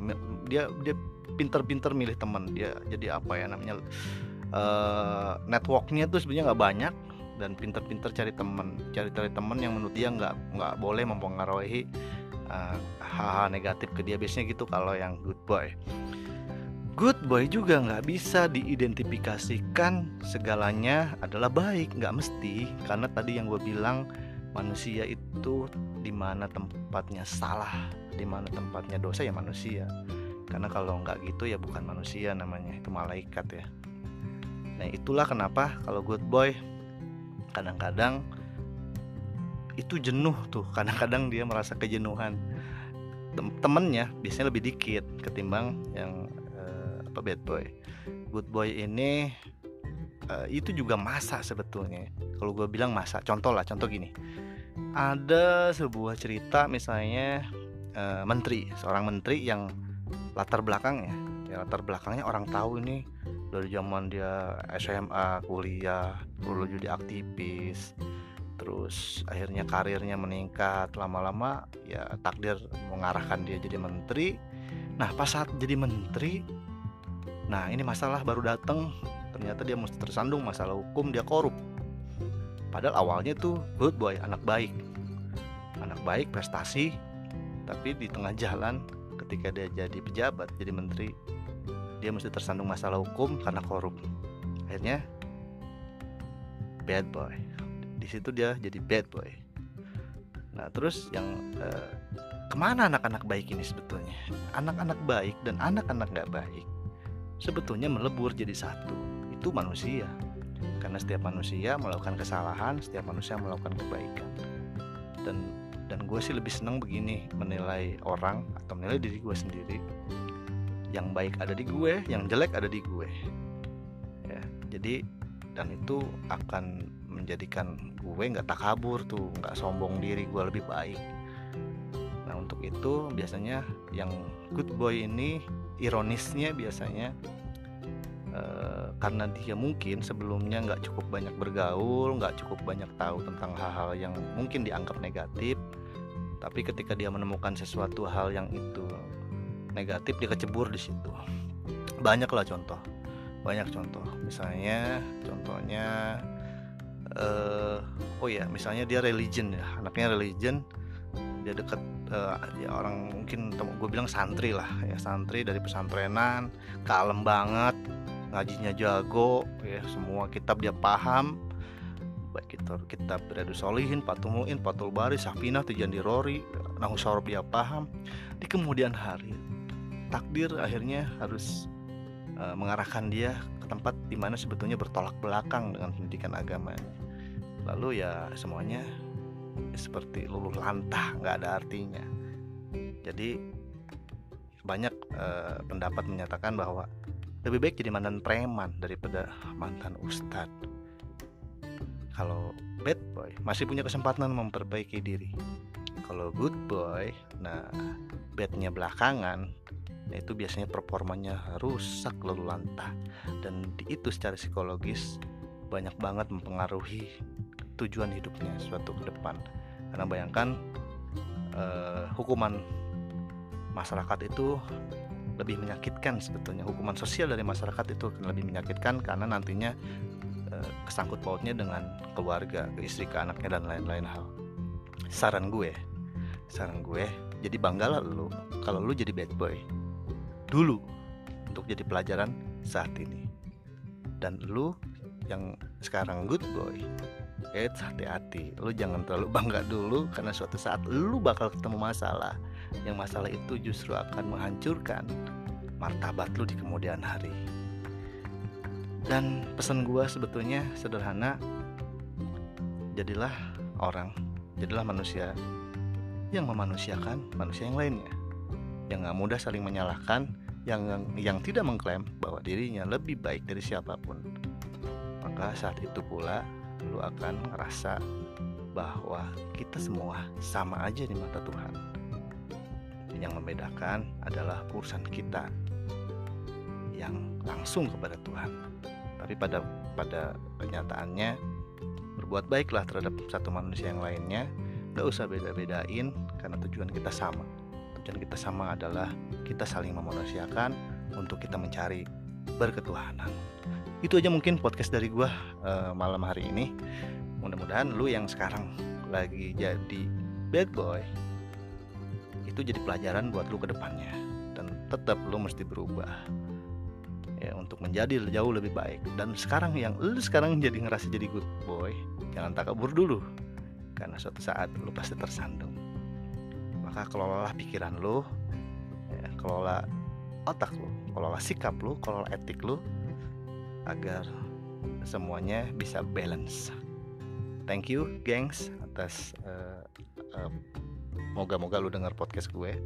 dia 0.48 0.68
dia 0.84 0.94
pinter-pinter 1.34 1.90
milih 1.92 2.14
teman 2.14 2.54
dia 2.54 2.78
jadi 2.86 3.18
apa 3.18 3.32
ya 3.34 3.46
namanya 3.50 3.74
uh, 4.54 5.42
networknya 5.50 6.06
tuh 6.06 6.22
sebenarnya 6.22 6.54
nggak 6.54 6.62
banyak 6.62 6.94
dan 7.38 7.58
pinter-pinter 7.58 8.10
cari 8.14 8.32
temen 8.34 8.78
cari 8.94 9.10
cari 9.10 9.30
temen 9.30 9.58
yang 9.58 9.74
menurut 9.74 9.94
dia 9.94 10.08
nggak 10.10 10.34
nggak 10.54 10.74
boleh 10.78 11.04
mempengaruhi 11.06 11.86
uh, 12.50 12.78
hal-hal 13.02 13.50
negatif 13.50 13.90
ke 13.94 14.06
dia. 14.06 14.16
Biasanya 14.18 14.54
gitu 14.54 14.64
kalau 14.66 14.94
yang 14.94 15.18
good 15.22 15.38
boy. 15.48 15.72
Good 16.94 17.26
boy 17.26 17.50
juga 17.50 17.82
nggak 17.82 18.06
bisa 18.06 18.46
diidentifikasikan 18.46 20.22
segalanya 20.22 21.18
adalah 21.26 21.50
baik 21.50 21.98
nggak 21.98 22.22
mesti. 22.22 22.70
Karena 22.86 23.10
tadi 23.10 23.34
yang 23.34 23.50
gue 23.50 23.58
bilang 23.58 24.06
manusia 24.54 25.02
itu 25.02 25.66
di 26.06 26.14
mana 26.14 26.46
tempatnya 26.46 27.26
salah 27.26 27.90
di 28.14 28.22
mana 28.22 28.46
tempatnya 28.46 29.02
dosa 29.02 29.26
ya 29.26 29.34
manusia. 29.34 29.90
Karena 30.46 30.70
kalau 30.70 31.02
nggak 31.02 31.18
gitu 31.26 31.50
ya 31.50 31.58
bukan 31.58 31.82
manusia 31.82 32.30
namanya 32.30 32.78
itu 32.78 32.94
malaikat 32.94 33.46
ya. 33.50 33.66
Nah 34.78 34.86
itulah 34.86 35.26
kenapa 35.26 35.74
kalau 35.82 35.98
good 35.98 36.22
boy 36.30 36.54
kadang-kadang 37.54 38.26
itu 39.78 39.98
jenuh 39.98 40.34
tuh 40.50 40.66
kadang-kadang 40.74 41.30
dia 41.30 41.46
merasa 41.46 41.78
kejenuhan. 41.78 42.34
Tem 43.34 43.50
temennya 43.58 44.10
biasanya 44.22 44.50
lebih 44.50 44.74
dikit 44.74 45.02
ketimbang 45.22 45.82
yang 45.94 46.30
uh, 46.54 47.06
apa 47.06 47.18
bad 47.22 47.40
boy. 47.46 47.64
Good 48.30 48.50
boy 48.50 48.70
ini 48.70 49.30
uh, 50.30 50.46
itu 50.50 50.74
juga 50.74 50.98
masa 50.98 51.42
sebetulnya. 51.42 52.10
Kalau 52.38 52.54
gue 52.54 52.66
bilang 52.66 52.94
masa 52.94 53.22
contoh 53.22 53.50
lah 53.54 53.62
contoh 53.62 53.86
gini. 53.86 54.10
Ada 54.94 55.74
sebuah 55.74 56.18
cerita 56.18 56.66
misalnya 56.66 57.46
uh, 57.94 58.22
menteri 58.26 58.70
seorang 58.78 59.06
menteri 59.06 59.42
yang 59.42 59.70
latar 60.34 60.62
belakangnya 60.62 61.14
ya 61.46 61.62
latar 61.62 61.86
belakangnya 61.86 62.26
orang 62.26 62.50
tahu 62.50 62.82
ini 62.82 63.06
dari 63.54 63.70
zaman 63.70 64.10
dia 64.10 64.58
SMA 64.82 65.46
kuliah 65.46 66.18
dulu 66.42 66.66
jadi 66.66 66.98
aktivis. 66.98 67.94
Terus 68.58 69.22
akhirnya 69.30 69.62
karirnya 69.62 70.18
meningkat. 70.18 70.98
Lama-lama 70.98 71.70
ya 71.86 72.02
takdir 72.26 72.58
mengarahkan 72.90 73.46
dia 73.46 73.62
jadi 73.62 73.78
menteri. 73.78 74.34
Nah 74.98 75.14
pas 75.14 75.30
saat 75.30 75.46
jadi 75.62 75.78
menteri 75.78 76.42
nah 77.44 77.68
ini 77.68 77.84
masalah 77.84 78.24
baru 78.24 78.56
datang 78.56 78.88
ternyata 79.36 79.68
dia 79.68 79.76
mesti 79.76 80.00
tersandung 80.00 80.42
masalah 80.42 80.74
hukum 80.74 81.14
dia 81.14 81.22
korup. 81.22 81.54
Padahal 82.74 83.06
awalnya 83.06 83.38
tuh 83.38 83.62
good 83.78 83.94
boy 83.94 84.18
anak 84.18 84.42
baik. 84.42 84.74
Anak 85.78 86.00
baik 86.02 86.34
prestasi 86.34 86.90
tapi 87.70 87.96
di 87.96 88.10
tengah 88.10 88.34
jalan 88.34 88.82
ketika 89.24 89.48
dia 89.54 89.70
jadi 89.72 89.98
pejabat 90.04 90.52
jadi 90.60 90.72
menteri 90.74 91.08
dia 92.04 92.12
mesti 92.12 92.28
tersandung 92.28 92.68
masalah 92.68 93.00
hukum 93.00 93.40
karena 93.40 93.64
korup. 93.64 93.96
Akhirnya 94.68 95.00
bad 96.84 97.08
boy. 97.08 97.32
Di 97.96 98.04
situ 98.04 98.28
dia 98.28 98.60
jadi 98.60 98.76
bad 98.76 99.08
boy. 99.08 99.32
Nah 100.52 100.68
terus 100.68 101.08
yang 101.16 101.56
eh, 101.56 101.88
ke 102.52 102.56
mana 102.60 102.92
anak-anak 102.92 103.24
baik 103.24 103.48
ini 103.48 103.64
sebetulnya? 103.64 104.12
Anak-anak 104.52 105.00
baik 105.08 105.32
dan 105.48 105.56
anak-anak 105.64 106.12
nggak 106.12 106.28
baik 106.28 106.66
sebetulnya 107.40 107.88
melebur 107.88 108.36
jadi 108.36 108.52
satu. 108.52 108.92
Itu 109.32 109.48
manusia. 109.48 110.04
Karena 110.84 111.00
setiap 111.00 111.24
manusia 111.24 111.80
melakukan 111.80 112.20
kesalahan 112.20 112.84
setiap 112.84 113.08
manusia 113.08 113.40
melakukan 113.40 113.72
kebaikan. 113.80 114.28
Dan 115.24 115.56
dan 115.88 116.04
gue 116.04 116.20
sih 116.20 116.36
lebih 116.36 116.52
senang 116.52 116.76
begini 116.76 117.32
menilai 117.32 117.96
orang 118.04 118.44
atau 118.60 118.76
menilai 118.76 119.00
diri 119.00 119.20
gue 119.20 119.36
sendiri 119.36 119.76
yang 120.94 121.10
baik 121.10 121.34
ada 121.42 121.50
di 121.50 121.66
gue 121.66 122.06
yang 122.06 122.30
jelek 122.30 122.54
ada 122.54 122.70
di 122.70 122.78
gue. 122.78 123.10
Ya 124.30 124.38
jadi 124.70 125.02
dan 125.58 125.74
itu 125.74 126.06
akan 126.30 126.86
menjadikan 127.10 127.94
gue 127.98 128.24
nggak 128.30 128.46
takabur 128.46 129.02
tuh 129.10 129.34
nggak 129.42 129.58
sombong 129.58 129.98
diri 129.98 130.30
gue 130.30 130.42
lebih 130.46 130.62
baik. 130.70 130.98
Nah 132.30 132.38
untuk 132.38 132.62
itu 132.62 133.10
biasanya 133.10 133.66
yang 133.90 134.10
good 134.54 134.70
boy 134.78 134.94
ini 134.94 135.42
ironisnya 135.82 136.54
biasanya 136.54 137.10
Uh, 138.34 138.90
karena 138.98 139.30
dia 139.30 139.54
mungkin 139.54 140.02
sebelumnya 140.02 140.58
nggak 140.58 140.82
cukup 140.90 141.06
banyak 141.06 141.30
bergaul, 141.38 142.18
nggak 142.18 142.34
cukup 142.42 142.58
banyak 142.66 142.90
tahu 142.98 143.22
tentang 143.22 143.54
hal-hal 143.54 143.94
yang 143.94 144.10
mungkin 144.34 144.66
dianggap 144.66 144.98
negatif, 144.98 145.54
tapi 146.42 146.66
ketika 146.66 146.98
dia 146.98 147.14
menemukan 147.14 147.54
sesuatu 147.54 148.02
hal 148.10 148.34
yang 148.34 148.50
itu 148.50 148.90
negatif 149.74 150.16
dia 150.22 150.30
kecebur 150.30 150.70
di 150.70 150.80
situ. 150.80 151.10
Banyak 152.00 152.30
lah 152.30 152.46
contoh, 152.46 152.78
banyak 153.42 153.68
contoh. 153.74 154.06
Misalnya, 154.22 155.02
contohnya, 155.26 156.18
uh, 157.18 157.82
oh 158.22 158.30
ya, 158.30 158.46
misalnya 158.48 158.86
dia 158.86 159.02
religion 159.02 159.52
ya, 159.52 159.66
anaknya 159.82 160.14
religion, 160.14 160.62
dia 161.44 161.52
dekat 161.52 161.80
uh, 162.08 162.40
ya 162.56 162.72
orang 162.72 163.12
mungkin 163.12 163.52
gue 163.54 163.88
bilang 163.92 164.08
santri 164.08 164.56
lah 164.56 164.66
ya 164.88 164.96
santri 164.96 165.44
dari 165.44 165.60
pesantrenan 165.60 166.48
kalem 166.88 167.20
banget 167.20 167.76
ngajinya 168.32 168.72
jago 168.74 169.44
ya 169.62 169.84
semua 169.86 170.26
kitab 170.32 170.58
dia 170.64 170.72
paham 170.72 171.38
baik 172.34 172.58
itu 172.58 172.74
kitab 172.90 173.22
Riyadus 173.30 173.62
Solihin, 173.62 174.02
Patul 174.02 174.34
Mu'in, 174.34 174.58
Patul 174.58 174.90
Bari, 174.90 175.14
Safinah, 175.14 175.62
Tijandi 175.62 176.02
Rori, 176.02 176.42
Nahu 176.82 176.98
Sorob 176.98 177.30
dia 177.30 177.46
paham 177.46 177.86
di 178.42 178.50
kemudian 178.50 178.90
hari 178.90 179.38
takdir 180.14 180.50
akhirnya 180.62 181.10
harus 181.18 181.66
uh, 182.38 182.54
mengarahkan 182.54 183.10
dia 183.10 183.34
ke 183.58 183.66
tempat 183.66 183.98
di 184.06 184.14
mana 184.14 184.38
sebetulnya 184.38 184.78
bertolak 184.78 185.18
belakang 185.18 185.74
dengan 185.74 185.90
pendidikan 185.90 186.38
agama. 186.38 186.78
Lalu 187.66 188.06
ya 188.06 188.30
semuanya 188.38 188.86
seperti 189.74 190.30
luluh 190.30 190.54
lantah 190.54 191.18
nggak 191.18 191.42
ada 191.42 191.58
artinya. 191.58 192.04
Jadi 193.02 193.42
banyak 194.62 194.94
uh, 195.18 195.58
pendapat 195.66 196.06
menyatakan 196.06 196.54
bahwa 196.54 196.86
lebih 197.42 197.68
baik 197.68 197.74
jadi 197.82 197.90
mantan 197.92 198.22
preman 198.22 198.72
daripada 198.80 199.28
mantan 199.58 199.98
ustadz 200.00 200.48
kalau 202.14 202.54
bad 202.80 202.96
boy 203.12 203.28
masih 203.42 203.66
punya 203.66 203.82
kesempatan 203.82 204.30
memperbaiki 204.32 205.02
diri. 205.02 205.34
Kalau 206.06 206.30
good 206.30 206.54
boy 206.70 207.10
nah 207.42 207.68
badnya 208.32 208.70
belakangan 208.72 209.52
nah 210.04 210.16
itu 210.20 210.36
biasanya 210.36 210.68
performanya 210.68 211.58
rusak 211.64 212.14
lalu 212.20 212.48
lantah. 212.48 212.92
Dan 213.40 213.72
itu 213.88 214.12
secara 214.12 214.36
psikologis 214.36 215.16
banyak 215.72 215.96
banget 215.96 216.28
mempengaruhi 216.28 217.08
tujuan 217.80 218.12
hidupnya 218.12 218.52
suatu 218.60 218.92
ke 218.94 219.08
depan. 219.10 219.40
Karena 219.90 220.04
bayangkan 220.04 220.48
eh, 221.56 222.04
hukuman 222.14 222.60
masyarakat 223.74 224.30
itu 224.30 224.60
lebih 225.34 225.58
menyakitkan 225.58 226.22
sebetulnya. 226.22 226.62
Hukuman 226.62 226.94
sosial 226.94 227.30
dari 227.30 227.42
masyarakat 227.42 227.86
itu 227.90 228.14
lebih 228.22 228.46
menyakitkan 228.46 229.02
karena 229.02 229.26
nantinya 229.26 229.74
e, 230.46 230.56
kesangkut 230.86 231.18
pautnya 231.26 231.50
dengan 231.50 231.98
keluarga, 232.14 232.70
ke 232.78 232.86
istri, 232.86 233.04
ke 233.10 233.18
anaknya 233.18 233.58
dan 233.58 233.66
lain-lain 233.66 234.06
hal. 234.06 234.22
Saran 235.10 235.50
gue, 235.50 235.74
saran 236.46 236.86
gue, 236.86 237.10
jadi 237.42 237.56
banggalah 237.58 238.00
lu 238.00 238.30
kalau 238.62 238.78
lu 238.78 238.94
jadi 238.94 239.10
bad 239.10 239.34
boy 239.34 239.58
dulu 240.54 240.78
untuk 241.50 241.66
jadi 241.66 241.82
pelajaran 241.82 242.30
saat 242.62 242.94
ini. 243.02 243.26
Dan 244.22 244.38
lu 244.46 244.70
yang 245.26 245.58
sekarang 245.82 246.30
good 246.30 246.46
boy, 246.54 246.78
eh 247.58 247.66
hati-hati, 247.66 248.54
lu 248.62 248.70
jangan 248.70 249.02
terlalu 249.02 249.26
bangga 249.34 249.66
dulu 249.66 250.06
karena 250.14 250.30
suatu 250.30 250.54
saat 250.54 250.78
lu 250.86 251.18
bakal 251.18 251.50
ketemu 251.50 251.90
masalah 251.90 252.38
yang 252.86 252.94
masalah 252.94 253.26
itu 253.26 253.58
justru 253.58 253.98
akan 253.98 254.30
menghancurkan 254.30 255.02
martabat 255.82 256.30
lu 256.38 256.46
di 256.46 256.54
kemudian 256.54 257.02
hari. 257.02 257.34
Dan 259.04 259.44
pesan 259.58 259.84
gua 259.84 260.08
sebetulnya 260.08 260.64
sederhana, 260.72 261.36
jadilah 262.96 263.32
orang, 263.82 264.16
jadilah 264.56 264.86
manusia 264.86 265.36
yang 266.32 266.48
memanusiakan 266.48 267.20
manusia 267.36 267.68
yang 267.68 267.76
lainnya, 267.76 268.12
yang 268.88 269.04
gak 269.04 269.14
mudah 269.16 269.38
saling 269.38 269.60
menyalahkan, 269.60 270.32
yang 270.64 271.04
yang 271.16 271.38
tidak 271.44 271.64
mengklaim 271.64 272.04
bahwa 272.20 272.40
dirinya 272.40 272.88
lebih 272.88 273.20
baik 273.20 273.44
dari 273.44 273.60
siapa 273.60 274.00
pun. 274.00 274.20
Maka 275.20 275.52
saat 275.56 275.80
itu 275.80 276.00
pula 276.04 276.44
lu 276.92 277.00
akan 277.00 277.40
ngerasa 277.52 278.00
bahwa 278.74 279.30
kita 279.54 279.78
semua 279.78 280.26
sama 280.42 280.80
aja 280.84 281.06
di 281.06 281.14
mata 281.14 281.40
Tuhan 281.44 281.94
yang 283.24 283.40
membedakan 283.40 284.04
adalah 284.26 284.60
urusan 284.74 285.00
kita 285.08 285.48
yang 286.92 287.40
langsung 287.46 287.88
kepada 287.88 288.20
Tuhan. 288.20 288.50
Tapi 289.16 289.32
pada 289.38 289.64
pada 289.96 290.36
kenyataannya 290.60 291.38
berbuat 292.20 292.52
baiklah 292.52 292.84
terhadap 292.84 293.16
satu 293.32 293.48
manusia 293.48 293.88
yang 293.88 294.04
lainnya, 294.04 294.44
gak 294.92 295.08
usah 295.08 295.24
beda-bedain 295.24 296.12
karena 296.36 296.56
tujuan 296.68 296.90
kita 296.92 297.08
sama. 297.08 297.42
Tujuan 298.04 298.20
kita 298.20 298.36
sama 298.36 298.76
adalah 298.76 299.08
kita 299.48 299.64
saling 299.64 299.96
memanusiakan 299.96 300.76
untuk 301.16 301.40
kita 301.40 301.56
mencari 301.56 302.04
berketuhanan. 302.60 303.32
Itu 304.04 304.20
aja 304.20 304.28
mungkin 304.28 304.60
podcast 304.60 304.92
dari 304.92 305.08
gue 305.08 305.24
uh, 305.64 305.96
malam 305.96 306.20
hari 306.20 306.44
ini. 306.44 306.68
Mudah-mudahan 307.40 307.96
lu 307.96 308.12
yang 308.12 308.28
sekarang 308.28 308.76
lagi 309.08 309.56
jadi 309.56 310.04
bad 310.52 310.68
boy 310.70 311.02
itu 312.46 312.60
jadi 312.62 312.78
pelajaran 312.86 313.34
buat 313.34 313.50
lu 313.50 313.58
ke 313.58 313.66
depannya 313.66 314.14
dan 314.54 314.70
tetap 314.86 315.18
lu 315.26 315.42
mesti 315.42 315.66
berubah 315.66 316.06
ya 317.42 317.50
untuk 317.58 317.82
menjadi 317.82 318.22
jauh 318.30 318.54
lebih 318.54 318.70
baik 318.70 319.02
dan 319.18 319.34
sekarang 319.34 319.74
yang 319.74 319.98
lu 319.98 320.22
sekarang 320.22 320.62
jadi 320.62 320.86
ngerasa 320.86 321.10
jadi 321.10 321.26
good 321.26 321.46
boy 321.66 321.90
jangan 322.30 322.54
takabur 322.54 322.94
dulu 322.94 323.18
karena 323.98 324.14
suatu 324.14 324.38
saat 324.38 324.70
lu 324.78 324.94
pasti 324.94 325.18
tersandung 325.18 325.73
maka 326.94 327.10
kelolalah 327.10 327.50
pikiran 327.58 327.98
lu? 327.98 328.22
Ya, 329.10 329.26
kelola 329.34 329.82
otak 330.46 330.70
lu 330.78 330.86
kelola 331.10 331.42
sikap 331.42 331.74
lu 331.82 331.98
kelola 331.98 332.30
etik 332.30 332.62
lu 332.62 332.78
agar 333.90 334.22
semuanya 335.02 335.66
bisa 335.74 336.06
balance. 336.06 336.70
Thank 337.66 337.90
you 337.90 338.22
gengs 338.22 338.70
atas 338.78 339.34
uh, 339.42 339.82
uh, 340.38 340.50
moga-moga 341.34 341.82
lu 341.82 341.90
dengar 341.90 342.14
podcast 342.14 342.46
gue. 342.54 342.78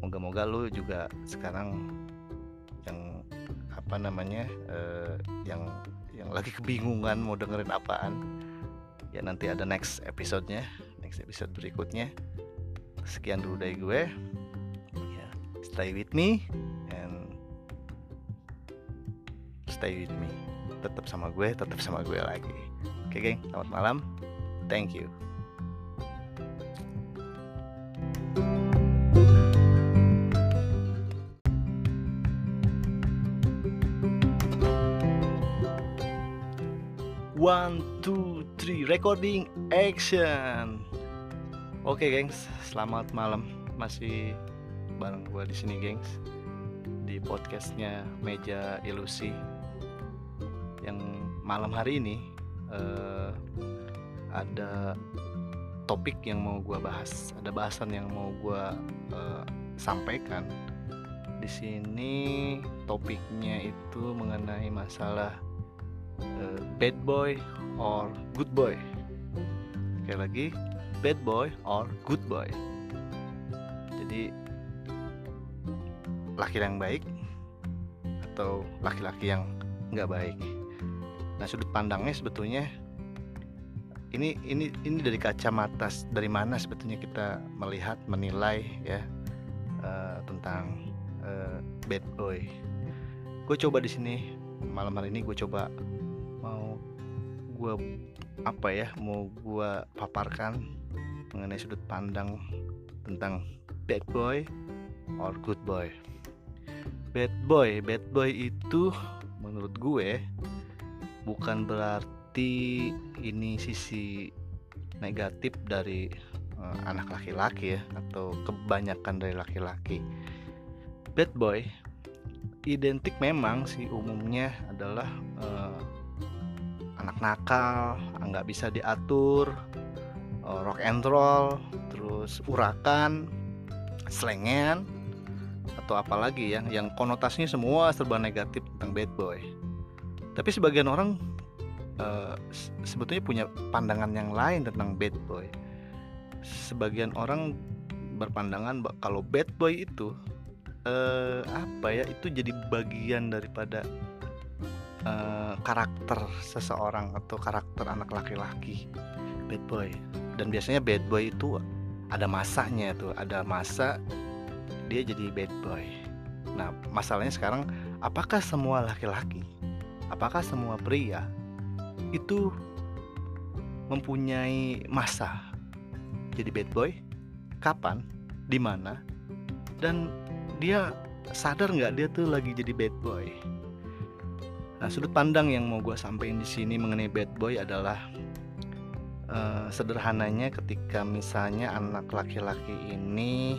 Moga-moga 0.00 0.48
lu 0.48 0.72
juga 0.72 1.12
sekarang 1.28 1.92
yang 2.88 3.20
apa 3.76 4.00
namanya 4.00 4.48
uh, 4.72 5.20
yang 5.44 5.68
yang 6.16 6.32
lagi 6.32 6.48
kebingungan 6.56 7.20
mau 7.20 7.36
dengerin 7.36 7.68
apaan 7.68 8.16
ya 9.12 9.20
nanti 9.20 9.52
ada 9.52 9.68
next 9.68 10.00
episodenya 10.04 10.64
next 11.04 11.20
episode 11.20 11.52
berikutnya 11.52 12.10
sekian 13.06 13.38
dulu 13.40 13.56
dari 13.56 13.78
gue. 13.78 14.00
Ya 14.92 15.26
stay 15.62 15.94
with 15.94 16.10
me 16.10 16.42
and 16.90 17.30
stay 19.70 20.04
with 20.04 20.12
me. 20.18 20.28
Tetap 20.82 21.06
sama 21.06 21.30
gue 21.30 21.54
tetap 21.54 21.78
sama 21.78 22.02
gue 22.02 22.18
lagi. 22.18 22.58
Oke 23.08 23.18
okay, 23.18 23.20
geng. 23.22 23.40
Selamat 23.48 23.70
malam. 23.70 23.96
Thank 24.66 24.92
you. 24.92 25.06
One, 37.36 37.84
two, 38.02 38.42
three, 38.58 38.82
recording 38.88 39.46
action. 39.70 40.85
Oke, 41.86 42.10
gengs, 42.10 42.50
selamat 42.66 43.14
malam. 43.14 43.46
Masih 43.78 44.34
bareng 44.98 45.22
gue 45.22 45.46
di 45.46 45.54
sini, 45.54 45.78
gengs, 45.78 46.18
di 47.06 47.22
podcastnya 47.22 48.02
Meja 48.26 48.82
Ilusi. 48.82 49.30
Yang 50.82 50.98
malam 51.46 51.70
hari 51.70 52.02
ini 52.02 52.18
uh, 52.74 53.30
ada 54.34 54.98
topik 55.86 56.18
yang 56.26 56.42
mau 56.42 56.58
gue 56.58 56.74
bahas, 56.74 57.30
ada 57.38 57.54
bahasan 57.54 57.94
yang 57.94 58.10
mau 58.10 58.34
gue 58.42 58.62
uh, 59.14 59.46
sampaikan. 59.78 60.42
Di 61.38 61.46
sini 61.46 62.14
topiknya 62.90 63.70
itu 63.70 64.02
mengenai 64.10 64.74
masalah 64.74 65.38
uh, 66.18 66.58
bad 66.82 66.98
boy 67.06 67.38
or 67.78 68.10
good 68.34 68.50
boy 68.58 68.74
sekali 70.06 70.22
lagi 70.22 70.46
bad 71.04 71.18
boy 71.24 71.52
or 71.64 71.88
good 72.04 72.20
boy. 72.28 72.46
Jadi 73.92 74.32
laki 76.36 76.60
yang 76.60 76.76
baik 76.76 77.02
atau 78.32 78.64
laki-laki 78.84 79.32
yang 79.32 79.48
nggak 79.92 80.08
baik. 80.08 80.36
Nah 81.40 81.46
sudut 81.48 81.68
pandangnya 81.72 82.12
sebetulnya 82.12 82.68
ini 84.12 84.36
ini 84.48 84.72
ini 84.84 84.98
dari 85.00 85.20
kacamata 85.20 85.92
dari 86.12 86.28
mana 86.28 86.56
sebetulnya 86.56 86.96
kita 87.00 87.40
melihat 87.56 88.00
menilai 88.08 88.64
ya 88.84 89.00
uh, 89.84 90.20
tentang 90.24 90.92
uh, 91.24 91.58
bad 91.88 92.04
boy. 92.16 92.40
Gue 93.46 93.56
coba 93.56 93.78
di 93.80 93.90
sini 93.90 94.14
malam 94.64 94.96
hari 94.96 95.12
ini 95.12 95.20
gue 95.20 95.36
coba 95.36 95.68
gue 97.56 97.74
apa 98.44 98.68
ya 98.68 98.88
mau 99.00 99.32
gue 99.32 99.70
paparkan 99.96 100.60
mengenai 101.32 101.56
sudut 101.56 101.80
pandang 101.88 102.36
tentang 103.02 103.42
bad 103.88 104.04
boy 104.12 104.44
or 105.16 105.32
good 105.40 105.58
boy. 105.64 105.88
Bad 107.16 107.32
boy 107.48 107.80
bad 107.80 108.04
boy 108.12 108.28
itu 108.28 108.92
menurut 109.40 109.72
gue 109.80 110.20
bukan 111.24 111.64
berarti 111.64 112.92
ini 113.24 113.56
sisi 113.56 114.28
negatif 115.00 115.56
dari 115.64 116.12
uh, 116.60 116.76
anak 116.84 117.08
laki-laki 117.08 117.76
ya 117.76 117.82
atau 117.96 118.36
kebanyakan 118.44 119.16
dari 119.16 119.34
laki-laki. 119.34 119.98
Bad 121.16 121.32
boy 121.32 121.64
identik 122.66 123.14
memang 123.22 123.64
sih 123.64 123.86
umumnya 123.86 124.50
adalah 124.68 125.06
uh, 125.38 125.78
anak 127.06 127.22
nakal 127.22 127.94
nggak 128.18 128.50
bisa 128.50 128.66
diatur 128.66 129.54
uh, 130.42 130.60
rock 130.66 130.82
and 130.82 131.06
roll 131.06 131.62
terus 131.86 132.42
urakan 132.50 133.30
slengen 134.10 134.82
atau 135.86 135.94
apalagi 136.02 136.58
ya 136.58 136.66
yang 136.66 136.90
konotasinya 136.98 137.46
semua 137.46 137.94
serba 137.94 138.18
negatif 138.18 138.66
tentang 138.74 138.90
bad 138.90 139.10
boy. 139.14 139.38
Tapi 140.34 140.50
sebagian 140.50 140.90
orang 140.90 141.14
uh, 142.02 142.34
sebetulnya 142.82 143.22
punya 143.22 143.44
pandangan 143.70 144.10
yang 144.10 144.34
lain 144.34 144.66
tentang 144.66 144.98
bad 144.98 145.14
boy. 145.30 145.46
Sebagian 146.42 147.14
orang 147.14 147.54
berpandangan 148.18 148.82
kalau 148.98 149.22
bad 149.22 149.46
boy 149.62 149.86
itu 149.86 150.10
uh, 150.86 151.42
apa 151.54 152.02
ya 152.02 152.04
itu 152.06 152.30
jadi 152.30 152.50
bagian 152.70 153.30
daripada 153.30 153.86
uh, 155.06 155.54
karakter 155.62 156.18
seseorang 156.42 157.14
atau 157.14 157.38
karakter 157.38 157.86
anak 157.86 158.10
laki-laki 158.10 158.90
bad 159.46 159.62
boy. 159.70 159.88
Dan 160.36 160.50
biasanya 160.50 160.82
bad 160.82 161.06
boy 161.06 161.30
itu 161.30 161.62
ada 162.10 162.26
masanya 162.26 162.92
tuh 162.98 163.14
ada 163.14 163.46
masa 163.46 164.02
dia 164.90 165.06
jadi 165.06 165.30
bad 165.30 165.52
boy. 165.62 165.86
Nah 166.58 166.74
masalahnya 166.90 167.30
sekarang 167.30 167.66
apakah 168.02 168.42
semua 168.42 168.82
laki-laki 168.82 169.46
apakah 170.10 170.42
semua 170.42 170.78
pria 170.78 171.26
itu 172.14 172.54
mempunyai 173.90 174.86
masa 174.90 175.42
jadi 176.34 176.50
bad 176.52 176.68
boy? 176.74 176.90
Kapan? 177.62 178.04
Di 178.46 178.60
mana? 178.60 179.00
Dan 179.80 180.10
dia 180.62 180.92
sadar 181.34 181.72
nggak 181.74 181.98
dia 181.98 182.06
tuh 182.12 182.28
lagi 182.30 182.54
jadi 182.54 182.70
bad 182.70 182.94
boy 183.02 183.26
Nah, 184.86 184.94
sudut 184.94 185.10
pandang 185.10 185.50
yang 185.50 185.66
mau 185.66 185.82
gue 185.82 185.98
sampaikan 185.98 186.38
di 186.38 186.46
sini 186.46 186.78
mengenai 186.78 187.10
bad 187.10 187.34
boy 187.42 187.58
adalah 187.58 188.06
uh, 189.26 189.66
sederhananya 189.66 190.46
ketika 190.54 191.02
misalnya 191.02 191.74
anak 191.74 192.06
laki-laki 192.14 192.94
ini 192.94 193.58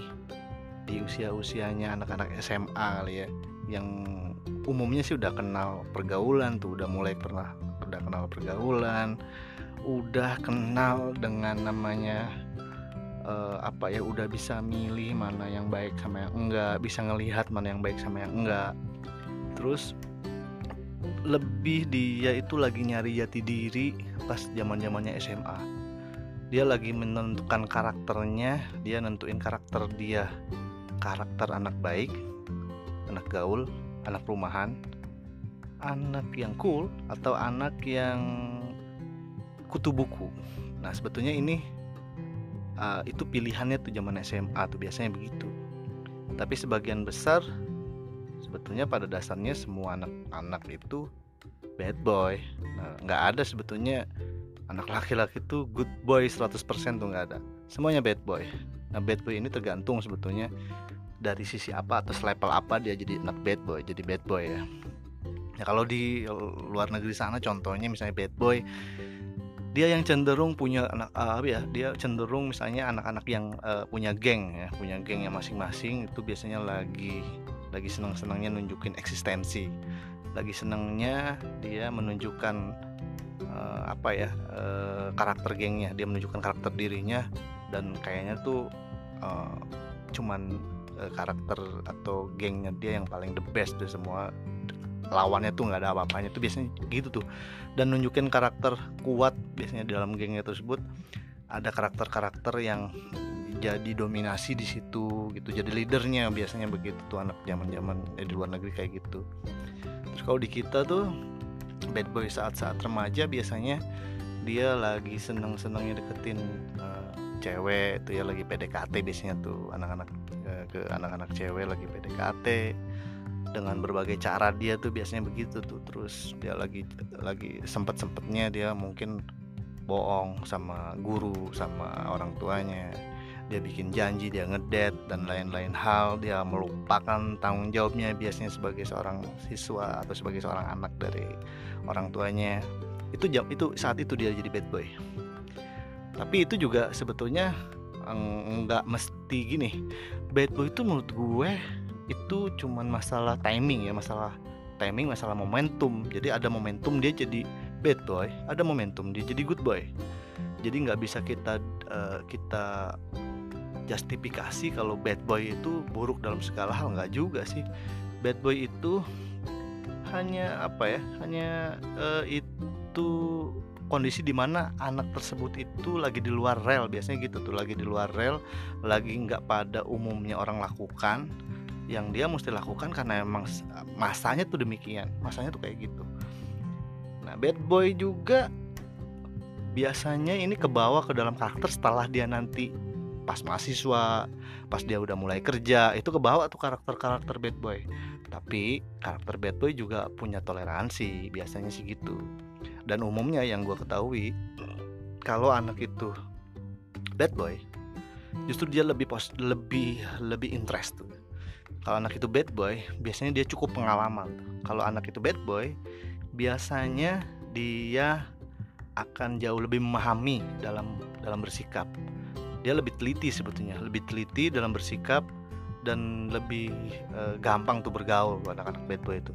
di 0.87 1.03
usia-usianya 1.03 1.99
anak-anak 1.99 2.31
SMA 2.39 2.71
kali 2.71 3.13
ya, 3.19 3.27
yang 3.67 4.07
umumnya 4.71 5.03
sih 5.03 5.19
udah 5.19 5.35
kenal 5.35 5.83
pergaulan 5.91 6.63
tuh, 6.63 6.79
udah 6.79 6.87
mulai 6.87 7.11
pernah 7.11 7.51
udah 7.83 7.99
kenal 8.07 8.23
pergaulan, 8.31 9.19
udah 9.83 10.39
kenal 10.39 11.11
dengan 11.11 11.59
namanya 11.59 12.31
uh, 13.27 13.59
apa 13.67 13.91
ya, 13.91 13.99
udah 13.99 14.31
bisa 14.31 14.63
milih 14.63 15.11
mana 15.11 15.43
yang 15.51 15.67
baik 15.67 15.91
sama 15.99 16.23
yang 16.23 16.31
enggak, 16.47 16.79
bisa 16.79 17.03
ngelihat 17.03 17.51
mana 17.51 17.75
yang 17.75 17.83
baik 17.83 17.99
sama 17.99 18.23
yang 18.23 18.31
enggak. 18.31 18.71
Terus 19.59 19.91
lebih 21.27 21.91
dia 21.91 22.39
itu 22.39 22.55
lagi 22.55 22.87
nyari 22.87 23.19
jati 23.19 23.43
diri 23.43 23.91
pas 24.31 24.39
zaman 24.55 24.79
zamannya 24.79 25.19
SMA 25.19 25.87
dia 26.47 26.63
lagi 26.63 26.95
menentukan 26.95 27.67
karakternya 27.67 28.63
dia 28.87 29.03
nentuin 29.03 29.35
karakter 29.35 29.83
dia. 29.99 30.31
Karakter 31.03 31.51
anak 31.51 31.75
baik 31.83 32.09
anak 33.11 33.27
gaul 33.27 33.67
anak 34.07 34.23
rumahan 34.23 34.79
anak 35.83 36.25
yang 36.33 36.55
cool 36.57 36.87
atau 37.11 37.35
anak 37.35 37.75
yang 37.83 38.23
kutu 39.67 39.91
buku. 39.91 40.31
Nah 40.79 40.95
sebetulnya 40.95 41.35
ini 41.35 41.61
uh, 42.79 43.03
itu 43.03 43.27
pilihannya 43.27 43.77
tuh 43.83 43.91
zaman 43.91 44.17
SMA 44.23 44.61
tuh 44.71 44.79
biasanya 44.79 45.13
begitu. 45.13 45.51
Tapi 46.39 46.55
sebagian 46.55 47.03
besar 47.03 47.43
sebetulnya 48.39 48.87
pada 48.87 49.05
dasarnya 49.05 49.53
semua 49.53 49.99
anak-anak 49.99 50.63
itu 50.71 51.11
bad 51.77 51.97
boy. 52.01 52.41
Nah 52.75 52.97
nggak 53.05 53.21
ada 53.33 53.41
sebetulnya. 53.45 54.09
Anak 54.67 54.91
laki-laki 54.91 55.39
itu 55.39 55.63
good 55.71 55.87
boy 56.03 56.27
100% 56.27 56.59
tuh 56.99 57.07
nggak 57.07 57.31
ada. 57.31 57.37
Semuanya 57.71 58.03
bad 58.03 58.19
boy. 58.27 58.43
Nah 58.91 58.99
bad 58.99 59.23
boy 59.23 59.39
ini 59.39 59.47
tergantung 59.47 60.03
sebetulnya 60.03 60.51
dari 61.17 61.47
sisi 61.47 61.71
apa 61.71 62.03
atau 62.03 62.13
level 62.13 62.51
apa 62.51 62.77
dia 62.77 62.93
jadi 62.93 63.17
anak 63.23 63.39
bad 63.47 63.61
boy 63.63 63.79
jadi 63.85 64.01
bad 64.03 64.23
boy 64.27 64.43
ya. 64.43 64.61
Ya 65.57 65.63
kalau 65.65 65.87
di 65.87 66.27
luar 66.69 66.91
negeri 66.91 67.15
sana 67.15 67.39
contohnya 67.39 67.87
misalnya 67.87 68.13
bad 68.13 68.33
boy 68.35 68.59
dia 69.77 69.93
yang 69.93 70.01
cenderung 70.01 70.57
punya 70.57 70.89
anak 70.89 71.13
uh, 71.13 71.37
apa 71.37 71.45
ya 71.45 71.61
dia 71.69 71.93
cenderung 71.93 72.49
misalnya 72.49 72.89
anak-anak 72.89 73.21
yang 73.29 73.53
uh, 73.61 73.85
punya 73.85 74.09
geng 74.09 74.57
ya 74.57 74.73
punya 74.73 74.97
geng 75.05 75.21
yang 75.21 75.37
masing-masing 75.37 76.09
itu 76.09 76.19
biasanya 76.25 76.57
lagi 76.57 77.21
lagi 77.69 77.85
senang-senangnya 77.85 78.57
nunjukin 78.57 78.97
eksistensi 78.97 79.69
lagi 80.37 80.53
senangnya 80.53 81.41
dia 81.65 81.89
menunjukkan 81.89 82.55
uh, 83.41 83.81
apa 83.89 84.09
ya 84.13 84.29
uh, 84.53 85.09
karakter 85.17 85.57
gengnya. 85.57 85.97
Dia 85.97 86.05
menunjukkan 86.05 86.37
karakter 86.37 86.69
dirinya 86.77 87.25
dan 87.73 87.97
kayaknya 88.05 88.37
tuh 88.45 88.69
uh, 89.25 89.57
cuman 90.13 90.53
uh, 91.01 91.09
karakter 91.17 91.57
atau 91.89 92.29
gengnya 92.37 92.69
dia 92.77 93.01
yang 93.01 93.09
paling 93.09 93.33
the 93.33 93.41
best 93.49 93.73
dari 93.81 93.89
semua 93.89 94.29
lawannya 95.09 95.49
tuh 95.57 95.73
nggak 95.73 95.81
ada 95.81 95.97
apa-apanya. 95.97 96.29
Tuh 96.29 96.45
biasanya 96.45 96.69
gitu 96.93 97.09
tuh. 97.09 97.25
Dan 97.73 97.89
nunjukin 97.89 98.29
karakter 98.29 98.77
kuat 99.01 99.33
biasanya 99.57 99.89
dalam 99.89 100.13
gengnya 100.13 100.45
tersebut. 100.45 100.77
Ada 101.47 101.71
karakter-karakter 101.71 102.59
yang 102.59 102.91
jadi 103.57 103.97
dominasi 103.97 104.53
di 104.53 104.65
situ 104.65 105.33
gitu 105.33 105.49
jadi 105.49 105.69
leadernya 105.73 106.29
biasanya 106.29 106.69
begitu 106.69 106.97
tuh 107.09 107.25
anak 107.25 107.37
zaman-zaman 107.49 107.97
eh, 108.21 108.25
di 108.25 108.33
luar 108.37 108.53
negeri 108.53 108.71
kayak 108.73 109.01
gitu 109.01 109.25
terus 110.17 110.25
kalau 110.25 110.41
di 110.41 110.49
kita 110.49 110.81
tuh 110.81 111.13
bad 111.93 112.09
boy 112.09 112.25
saat-saat 112.25 112.81
remaja 112.81 113.29
biasanya 113.29 113.77
dia 114.49 114.73
lagi 114.73 115.21
seneng-senengnya 115.21 116.01
deketin 116.01 116.41
uh, 116.81 117.13
cewek 117.37 118.01
tuh 118.09 118.17
ya 118.17 118.23
lagi 118.25 118.41
PDKT 118.41 119.05
biasanya 119.05 119.35
tuh 119.45 119.69
anak-anak 119.77 120.09
uh, 120.49 120.65
ke 120.73 120.81
anak-anak 120.89 121.29
cewek 121.37 121.69
lagi 121.69 121.85
PDKT 121.85 122.73
dengan 123.53 123.79
berbagai 123.79 124.17
cara 124.17 124.49
dia 124.51 124.75
tuh 124.81 124.91
biasanya 124.91 125.27
begitu 125.27 125.61
tuh. 125.63 125.79
Terus 125.85 126.33
dia 126.41 126.57
lagi 126.57 126.83
lagi 127.15 127.61
sempet 127.63 128.01
sempetnya 128.01 128.49
dia 128.49 128.73
mungkin 128.73 129.21
bohong 129.87 130.43
sama 130.43 130.97
guru 130.99 131.53
sama 131.55 132.11
orang 132.11 132.35
tuanya 132.35 132.91
dia 133.47 133.63
bikin 133.63 133.95
janji 133.95 134.27
dia 134.27 134.43
ngedet 134.43 134.91
dan 135.07 135.23
lain-lain 135.23 135.71
hal. 135.71 136.19
Dia 136.19 136.43
melupakan 136.43 137.39
tanggung 137.39 137.71
jawabnya 137.71 138.11
biasanya 138.11 138.51
sebagai 138.51 138.83
seorang 138.83 139.23
siswa 139.47 140.03
atau 140.03 140.11
sebagai 140.11 140.43
seorang 140.43 140.67
anak 140.67 140.91
dari 140.99 141.23
orang 141.87 142.11
tuanya. 142.11 142.59
Itu 143.15 143.31
jam 143.31 143.47
itu 143.47 143.71
saat 143.79 144.03
itu 144.03 144.19
dia 144.19 144.35
jadi 144.35 144.51
bad 144.51 144.67
boy. 144.67 144.85
Tapi 146.17 146.43
itu 146.43 146.59
juga 146.59 146.91
sebetulnya 146.91 147.55
nggak 148.67 148.83
mesti 148.83 149.39
gini. 149.47 149.71
Bad 150.35 150.51
boy 150.51 150.67
itu 150.67 150.83
menurut 150.83 151.09
gue 151.15 151.51
itu 152.07 152.51
cuman 152.55 152.87
masalah 152.87 153.35
timing 153.43 153.87
ya 153.87 153.95
masalah 153.95 154.35
timing 154.75 155.07
masalah 155.07 155.35
momentum. 155.39 156.03
Jadi 156.11 156.35
ada 156.35 156.51
momentum 156.51 156.99
dia 156.99 157.15
jadi 157.15 157.47
bad 157.79 158.03
boy 158.03 158.27
ada 158.51 158.59
momentum 158.59 159.15
dia 159.15 159.23
jadi 159.23 159.47
good 159.47 159.63
boy. 159.63 159.87
Jadi 160.67 160.89
nggak 160.89 160.99
bisa 160.99 161.23
kita 161.23 161.63
uh, 161.87 162.19
kita 162.27 162.97
justifikasi 163.87 164.75
kalau 164.75 164.99
bad 164.99 165.17
boy 165.23 165.55
itu 165.55 165.81
buruk 165.95 166.19
dalam 166.19 166.43
segala 166.43 166.75
hal 166.75 166.93
nggak 166.93 167.11
juga 167.15 167.47
sih. 167.47 167.63
Bad 168.21 168.43
boy 168.43 168.67
itu 168.67 168.99
hanya 170.11 170.63
apa 170.63 170.99
ya 170.99 171.01
hanya 171.23 171.49
uh, 171.99 172.23
itu 172.27 173.07
kondisi 173.87 174.19
di 174.19 174.35
mana 174.35 174.75
anak 174.83 175.15
tersebut 175.15 175.55
itu 175.55 175.95
lagi 175.95 176.19
di 176.19 176.27
luar 176.27 176.59
rel 176.67 176.91
biasanya 176.91 177.27
gitu 177.31 177.39
tuh 177.43 177.55
lagi 177.55 177.71
di 177.75 177.87
luar 177.87 178.11
rel 178.11 178.43
lagi 178.83 179.15
nggak 179.15 179.47
pada 179.47 179.81
umumnya 179.87 180.35
orang 180.35 180.59
lakukan. 180.59 181.31
Yang 181.87 182.05
dia 182.19 182.25
mesti 182.27 182.51
lakukan 182.51 182.91
karena 182.91 183.23
emang 183.23 183.47
masanya 183.95 184.43
tuh 184.43 184.59
demikian 184.59 185.07
masanya 185.23 185.55
tuh 185.55 185.63
kayak 185.63 185.87
gitu. 185.87 186.03
Nah 187.23 187.39
bad 187.39 187.55
boy 187.63 187.95
juga 187.95 188.51
biasanya 189.71 190.35
ini 190.35 190.57
kebawa 190.57 191.05
ke 191.05 191.15
dalam 191.15 191.37
karakter 191.37 191.69
setelah 191.69 192.09
dia 192.09 192.27
nanti 192.27 192.73
pas 193.27 193.43
mahasiswa 193.43 194.31
pas 194.71 194.81
dia 194.87 194.97
udah 195.03 195.19
mulai 195.19 195.43
kerja 195.43 195.91
itu 195.99 196.07
kebawa 196.07 196.47
tuh 196.47 196.63
karakter-karakter 196.63 197.35
bad 197.37 197.57
boy. 197.59 197.83
Tapi 198.31 198.79
karakter 199.03 199.35
bad 199.35 199.55
boy 199.59 199.75
juga 199.75 200.07
punya 200.15 200.39
toleransi 200.39 201.27
biasanya 201.29 201.67
sih 201.67 201.83
gitu. 201.83 202.23
Dan 202.87 203.03
umumnya 203.03 203.43
yang 203.43 203.67
gue 203.67 203.75
ketahui 203.75 204.31
kalau 205.27 205.51
anak 205.51 205.75
itu 205.83 206.15
bad 207.19 207.35
boy 207.35 207.59
justru 208.47 208.71
dia 208.71 208.87
lebih 208.87 209.11
pos 209.11 209.35
lebih 209.35 209.99
lebih 210.23 210.55
interest 210.55 211.03
tuh. 211.03 211.11
Kalau 211.83 211.99
anak 211.99 212.15
itu 212.15 212.31
bad 212.31 212.55
boy 212.55 212.79
biasanya 213.03 213.43
dia 213.43 213.45
cukup 213.47 213.75
pengalaman. 213.75 214.31
Kalau 214.63 214.87
anak 214.87 215.11
itu 215.11 215.19
bad 215.19 215.35
boy 215.43 215.75
biasanya 216.31 217.27
dia 217.51 218.23
akan 218.95 219.37
jauh 219.37 219.59
lebih 219.61 219.83
memahami 219.83 220.41
dalam 220.63 220.97
dalam 221.21 221.43
bersikap 221.43 221.85
dia 222.65 222.73
lebih 222.73 222.93
teliti 222.97 223.29
sebetulnya 223.29 223.77
lebih 223.79 224.01
teliti 224.09 224.49
dalam 224.49 224.73
bersikap 224.73 225.25
dan 225.87 226.27
lebih 226.27 226.73
e, 227.15 227.21
gampang 227.39 227.79
tuh 227.79 227.93
bergaul 227.93 228.43
anak-anak 228.43 228.83
bad 228.91 229.01
boy 229.07 229.17
itu. 229.23 229.33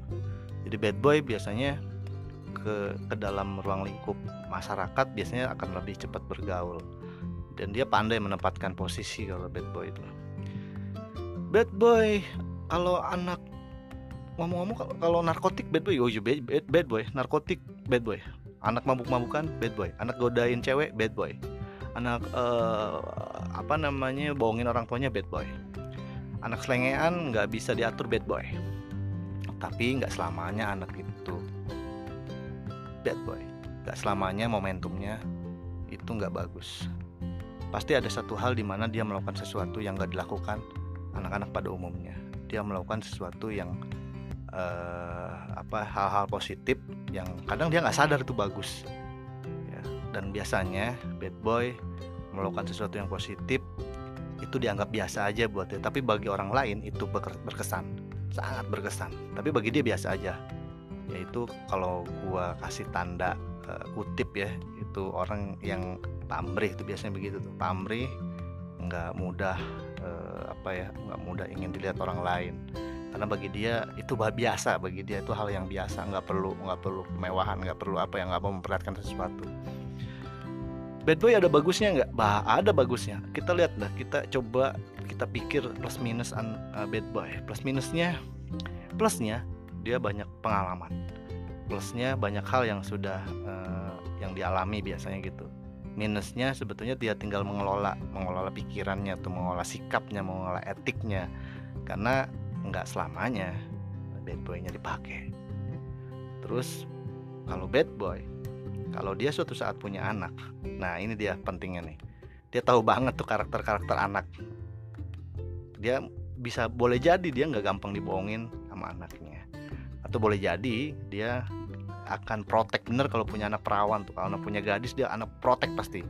Jadi 0.69 0.77
bad 0.77 0.97
boy 1.01 1.25
biasanya 1.25 1.81
ke 2.53 2.93
ke 3.09 3.15
dalam 3.17 3.57
ruang 3.65 3.89
lingkup 3.89 4.15
masyarakat 4.53 5.07
biasanya 5.17 5.49
akan 5.57 5.81
lebih 5.81 5.97
cepat 5.97 6.21
bergaul. 6.29 6.85
Dan 7.57 7.73
dia 7.73 7.89
pandai 7.89 8.21
menempatkan 8.21 8.77
posisi 8.77 9.25
kalau 9.25 9.49
bad 9.49 9.65
boy 9.73 9.89
itu. 9.89 10.05
Bad 11.49 11.73
boy 11.73 12.21
kalau 12.69 13.01
anak 13.01 13.41
ngomong-ngomong 14.37 14.77
kalau 15.01 15.25
narkotik 15.25 15.69
bad 15.73 15.85
boy 15.85 15.97
oh 16.01 16.09
iya 16.09 16.21
bad, 16.21 16.45
bad, 16.45 16.65
bad 16.69 16.87
boy 16.89 17.03
narkotik 17.17 17.65
bad 17.89 18.05
boy. 18.05 18.21
Anak 18.61 18.85
mabuk-mabukan 18.85 19.49
bad 19.57 19.73
boy. 19.73 19.89
Anak 20.05 20.21
godain 20.21 20.61
cewek 20.61 20.93
bad 20.93 21.17
boy 21.17 21.33
anak 21.93 22.25
uh, 22.33 23.01
apa 23.53 23.77
namanya 23.77 24.33
bohongin 24.33 24.69
orang 24.69 24.89
tuanya 24.89 25.13
bad 25.13 25.27
boy. 25.29 25.45
Anak 26.43 26.65
selengean 26.65 27.31
nggak 27.31 27.53
bisa 27.53 27.77
diatur 27.77 28.09
bad 28.09 28.25
boy. 28.25 28.45
Tapi 29.61 30.01
nggak 30.01 30.11
selamanya 30.11 30.73
anak 30.75 30.91
itu 30.97 31.37
bad 33.05 33.19
boy. 33.29 33.41
Nggak 33.85 33.97
selamanya 33.99 34.47
momentumnya 34.49 35.21
itu 35.93 36.09
nggak 36.09 36.33
bagus. 36.33 36.89
Pasti 37.69 37.97
ada 37.97 38.09
satu 38.09 38.37
hal 38.37 38.57
di 38.57 38.65
mana 38.65 38.89
dia 38.89 39.05
melakukan 39.05 39.37
sesuatu 39.37 39.81
yang 39.81 39.97
nggak 39.97 40.13
dilakukan 40.13 40.61
anak-anak 41.17 41.53
pada 41.53 41.69
umumnya. 41.73 42.17
Dia 42.49 42.61
melakukan 42.61 43.01
sesuatu 43.01 43.49
yang 43.49 43.73
uh, 44.53 45.33
apa 45.57 45.85
hal-hal 45.85 46.25
positif 46.29 46.77
yang 47.13 47.29
kadang 47.49 47.73
dia 47.73 47.81
nggak 47.81 47.97
sadar 47.97 48.21
itu 48.21 48.33
bagus 48.37 48.85
dan 50.13 50.31
biasanya 50.31 50.95
bad 51.19 51.35
boy 51.41 51.73
melakukan 52.33 52.69
sesuatu 52.69 52.97
yang 52.97 53.09
positif 53.09 53.61
itu 54.41 54.57
dianggap 54.59 54.91
biasa 54.91 55.33
aja 55.33 55.47
buat 55.47 55.71
dia. 55.71 55.79
Tapi 55.79 56.03
bagi 56.03 56.27
orang 56.27 56.51
lain 56.51 56.79
itu 56.83 57.07
berkesan. 57.09 57.87
Sangat 58.35 58.67
berkesan. 58.69 59.13
Tapi 59.39 59.49
bagi 59.55 59.71
dia 59.71 59.85
biasa 59.85 60.19
aja. 60.19 60.35
Yaitu 61.09 61.47
kalau 61.71 62.03
gua 62.27 62.59
kasih 62.61 62.85
tanda 62.91 63.39
uh, 63.71 63.85
kutip 63.95 64.35
ya 64.35 64.51
itu 64.81 65.09
orang 65.15 65.57
yang 65.63 66.01
pamrih 66.27 66.75
itu 66.75 66.83
biasanya 66.83 67.13
begitu 67.15 67.37
tuh. 67.39 67.55
Pamrih 67.57 68.11
nggak 68.83 69.15
mudah 69.15 69.57
uh, 70.03 70.53
apa 70.59 70.71
ya 70.75 70.89
nggak 70.91 71.21
mudah 71.23 71.47
ingin 71.47 71.71
dilihat 71.71 71.97
orang 72.03 72.21
lain. 72.21 72.55
Karena 73.13 73.29
bagi 73.29 73.49
dia 73.53 73.85
itu 74.01 74.17
biasa. 74.17 74.81
Bagi 74.81 75.05
dia 75.05 75.21
itu 75.23 75.31
hal 75.37 75.53
yang 75.53 75.71
biasa. 75.71 76.03
Nggak 76.09 76.25
perlu 76.27 76.57
nggak 76.59 76.81
perlu 76.83 77.07
kemewahan 77.15 77.63
nggak 77.63 77.79
perlu 77.79 78.01
apa 78.01 78.19
yang 78.19 78.33
nggak 78.35 78.43
mau 78.43 78.53
memperlihatkan 78.59 78.97
sesuatu 78.99 79.45
bad 81.03 81.19
boy 81.19 81.35
ada 81.35 81.51
bagusnya 81.51 81.89
nggak? 81.99 82.11
Bah 82.15 82.47
ada 82.47 82.71
bagusnya. 82.71 83.19
Kita 83.35 83.53
lihat 83.55 83.75
lah 83.79 83.91
kita 83.99 84.27
coba 84.31 84.75
kita 85.07 85.27
pikir 85.27 85.63
plus 85.83 85.99
minus 85.99 86.31
an, 86.31 86.59
uh, 86.75 86.87
bad 86.87 87.07
boy. 87.11 87.29
Plus 87.47 87.63
minusnya 87.67 88.19
plusnya 88.97 89.43
dia 89.83 89.99
banyak 89.99 90.27
pengalaman. 90.41 90.91
Plusnya 91.67 92.15
banyak 92.15 92.45
hal 92.47 92.63
yang 92.69 92.81
sudah 92.85 93.23
uh, 93.47 93.95
yang 94.23 94.33
dialami 94.33 94.79
biasanya 94.81 95.19
gitu. 95.23 95.47
Minusnya 95.93 96.57
sebetulnya 96.57 96.97
dia 96.97 97.13
tinggal 97.13 97.45
mengelola 97.45 97.99
mengelola 98.15 98.49
pikirannya 98.49 99.19
atau 99.19 99.29
mengelola 99.29 99.67
sikapnya 99.67 100.25
mengelola 100.25 100.63
etiknya. 100.65 101.27
Karena 101.85 102.25
nggak 102.63 102.87
selamanya 102.87 103.53
bad 104.23 104.39
boynya 104.47 104.71
dipakai. 104.71 105.35
Terus 106.47 106.87
kalau 107.51 107.67
bad 107.67 107.91
boy 107.99 108.32
kalau 108.93 109.17
dia 109.17 109.33
suatu 109.33 109.57
saat 109.57 109.81
punya 109.81 110.05
anak 110.07 110.33
nah 110.63 111.01
ini 111.01 111.17
dia 111.17 111.35
pentingnya 111.41 111.83
nih. 111.83 111.99
Dia 112.53 112.61
tahu 112.61 112.85
banget 112.85 113.17
tuh 113.17 113.25
karakter-karakter 113.25 113.97
anak. 113.97 114.29
Dia 115.81 116.05
bisa 116.37 116.69
boleh 116.69 117.01
jadi 117.01 117.25
dia 117.33 117.49
nggak 117.49 117.65
gampang 117.65 117.97
dibohongin 117.97 118.53
sama 118.69 118.93
anaknya. 118.93 119.49
Atau 120.05 120.21
boleh 120.21 120.37
jadi 120.37 120.93
dia 121.09 121.49
akan 122.13 122.45
protek 122.45 122.85
bener 122.85 123.09
kalau 123.09 123.25
punya 123.25 123.49
anak 123.49 123.65
perawan 123.65 124.05
tuh. 124.05 124.13
Kalau 124.13 124.37
punya 124.37 124.61
gadis 124.61 124.93
dia 124.93 125.09
anak 125.09 125.33
protek 125.41 125.73
pasti. 125.73 126.05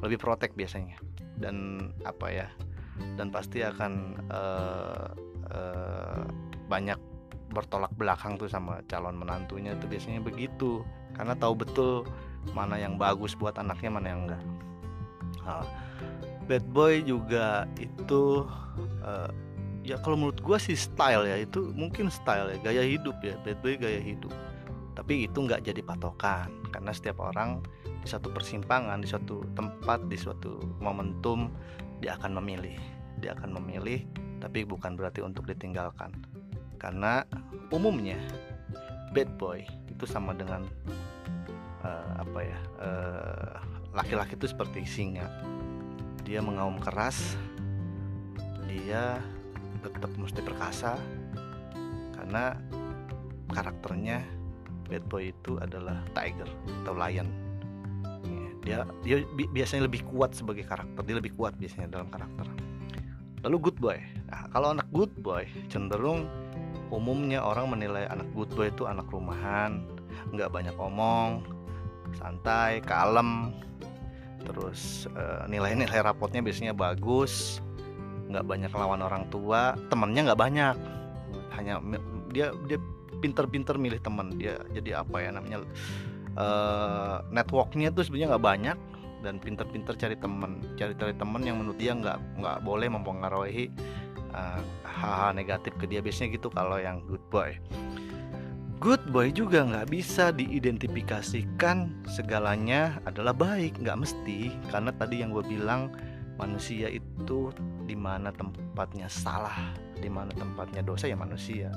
Lebih 0.00 0.16
protek 0.16 0.56
biasanya. 0.56 0.96
Dan 1.36 1.88
apa 2.08 2.32
ya 2.32 2.48
dan 3.20 3.28
pasti 3.28 3.60
akan 3.60 3.92
uh, 4.32 5.08
uh, 5.52 6.24
banyak 6.72 6.96
bertolak 7.52 7.92
belakang 8.00 8.40
tuh 8.40 8.48
sama 8.48 8.80
calon 8.88 9.20
menantunya 9.20 9.76
tuh. 9.76 9.92
Biasanya 9.92 10.24
begitu 10.24 10.80
karena 11.16 11.34
tahu 11.36 11.54
betul 11.56 12.08
mana 12.50 12.74
yang 12.74 12.98
bagus 12.98 13.38
buat 13.38 13.54
anaknya 13.54 13.90
mana 13.92 14.06
yang 14.10 14.20
enggak. 14.26 14.42
Nah, 15.46 15.66
bad 16.46 16.64
boy 16.74 17.02
juga 17.06 17.66
itu 17.78 18.46
uh, 19.06 19.30
ya 19.82 19.98
kalau 20.02 20.18
menurut 20.18 20.38
gue 20.42 20.58
sih 20.58 20.78
style 20.78 21.26
ya 21.26 21.38
itu 21.42 21.70
mungkin 21.74 22.10
style 22.10 22.50
ya 22.50 22.58
gaya 22.62 22.82
hidup 22.82 23.18
ya. 23.22 23.38
Bad 23.46 23.62
boy 23.62 23.78
gaya 23.78 24.02
hidup. 24.02 24.32
Tapi 24.92 25.26
itu 25.26 25.38
nggak 25.38 25.64
jadi 25.66 25.80
patokan. 25.82 26.50
Karena 26.74 26.90
setiap 26.90 27.22
orang 27.22 27.62
di 28.02 28.08
satu 28.10 28.34
persimpangan 28.34 28.98
di 28.98 29.06
suatu 29.06 29.46
tempat 29.54 30.10
di 30.10 30.18
suatu 30.18 30.58
momentum 30.82 31.50
dia 32.02 32.18
akan 32.18 32.42
memilih. 32.42 32.78
Dia 33.22 33.38
akan 33.38 33.62
memilih 33.62 34.02
tapi 34.42 34.66
bukan 34.66 34.98
berarti 34.98 35.22
untuk 35.22 35.46
ditinggalkan. 35.46 36.10
Karena 36.82 37.22
umumnya 37.70 38.18
bad 39.14 39.30
boy 39.38 39.62
itu 39.86 40.04
sama 40.08 40.34
dengan 40.34 40.66
uh, 41.82 42.22
apa 42.22 42.40
ya 42.42 42.58
uh, 42.80 43.54
laki-laki 43.92 44.34
itu 44.38 44.48
seperti 44.48 44.86
singa. 44.88 45.28
Dia 46.22 46.40
mengaum 46.40 46.80
keras 46.80 47.36
dia 48.70 49.20
tetap 49.84 50.08
mesti 50.16 50.40
perkasa 50.40 50.96
karena 52.16 52.56
karakternya 53.52 54.24
bad 54.88 55.04
boy 55.10 55.34
itu 55.34 55.60
adalah 55.60 56.00
tiger 56.16 56.48
atau 56.82 56.94
lion. 56.96 57.28
Dia 58.62 58.86
dia 59.02 59.26
biasanya 59.50 59.90
lebih 59.90 60.06
kuat 60.06 60.38
sebagai 60.38 60.62
karakter 60.62 61.02
dia 61.02 61.18
lebih 61.18 61.34
kuat 61.34 61.58
biasanya 61.58 61.90
dalam 61.90 62.08
karakter. 62.08 62.46
Lalu 63.42 63.56
good 63.58 63.78
boy. 63.82 63.98
Nah, 64.30 64.46
kalau 64.54 64.70
anak 64.70 64.86
good 64.94 65.10
boy 65.18 65.42
cenderung 65.66 66.30
umumnya 66.94 67.42
orang 67.42 67.74
menilai 67.74 68.06
anak 68.06 68.28
good 68.32 68.48
boy 68.54 68.70
itu 68.70 68.86
anak 68.86 69.08
rumahan 69.10 69.82
nggak 70.30 70.52
banyak 70.52 70.76
omong 70.76 71.42
santai 72.16 72.80
kalem. 72.84 73.52
Terus 74.42 75.06
uh, 75.14 75.46
nilai-nilai 75.46 76.02
rapotnya 76.02 76.42
biasanya 76.42 76.74
bagus. 76.74 77.62
Nggak 78.28 78.44
banyak 78.46 78.72
lawan 78.74 79.00
orang 79.04 79.24
tua. 79.30 79.78
Temennya 79.88 80.32
nggak 80.32 80.40
banyak. 80.40 80.76
Hanya 81.54 81.78
dia 82.32 82.50
dia 82.66 82.78
pinter-pinter 83.22 83.78
milih 83.78 84.02
teman 84.02 84.34
dia 84.34 84.58
jadi 84.74 85.04
apa 85.04 85.22
ya 85.22 85.30
namanya 85.30 85.62
uh, 86.34 87.22
networknya 87.30 87.94
tuh 87.94 88.02
sebenarnya 88.02 88.36
nggak 88.36 88.46
banyak. 88.46 88.78
Dan 89.22 89.38
pinter-pinter 89.38 89.94
cari 89.94 90.18
teman 90.18 90.58
cari 90.74 90.98
cari 90.98 91.14
teman 91.14 91.46
yang 91.46 91.62
menurut 91.62 91.78
dia 91.78 91.94
nggak 91.94 92.42
nggak 92.42 92.58
boleh 92.66 92.90
mempengaruhi 92.90 93.70
uh, 94.34 94.60
hal-hal 94.82 95.38
negatif 95.38 95.70
ke 95.78 95.86
dia. 95.86 96.02
Biasanya 96.02 96.34
gitu 96.34 96.50
kalau 96.50 96.82
yang 96.82 96.98
good 97.06 97.22
boy 97.30 97.54
good 98.82 99.14
boy 99.14 99.30
juga 99.30 99.62
nggak 99.62 99.94
bisa 99.94 100.34
diidentifikasikan. 100.34 102.02
Segalanya 102.10 102.98
adalah 103.06 103.30
baik 103.30 103.78
nggak 103.78 103.94
mesti. 104.02 104.50
Karena 104.74 104.90
tadi 104.90 105.22
yang 105.22 105.30
gue 105.30 105.46
bilang 105.46 105.94
manusia 106.34 106.90
itu 106.90 107.54
di 107.86 107.94
mana 107.94 108.34
tempatnya 108.34 109.06
salah 109.06 109.54
di 110.02 110.10
mana 110.10 110.34
tempatnya 110.34 110.82
dosa 110.82 111.06
ya 111.06 111.14
manusia. 111.14 111.70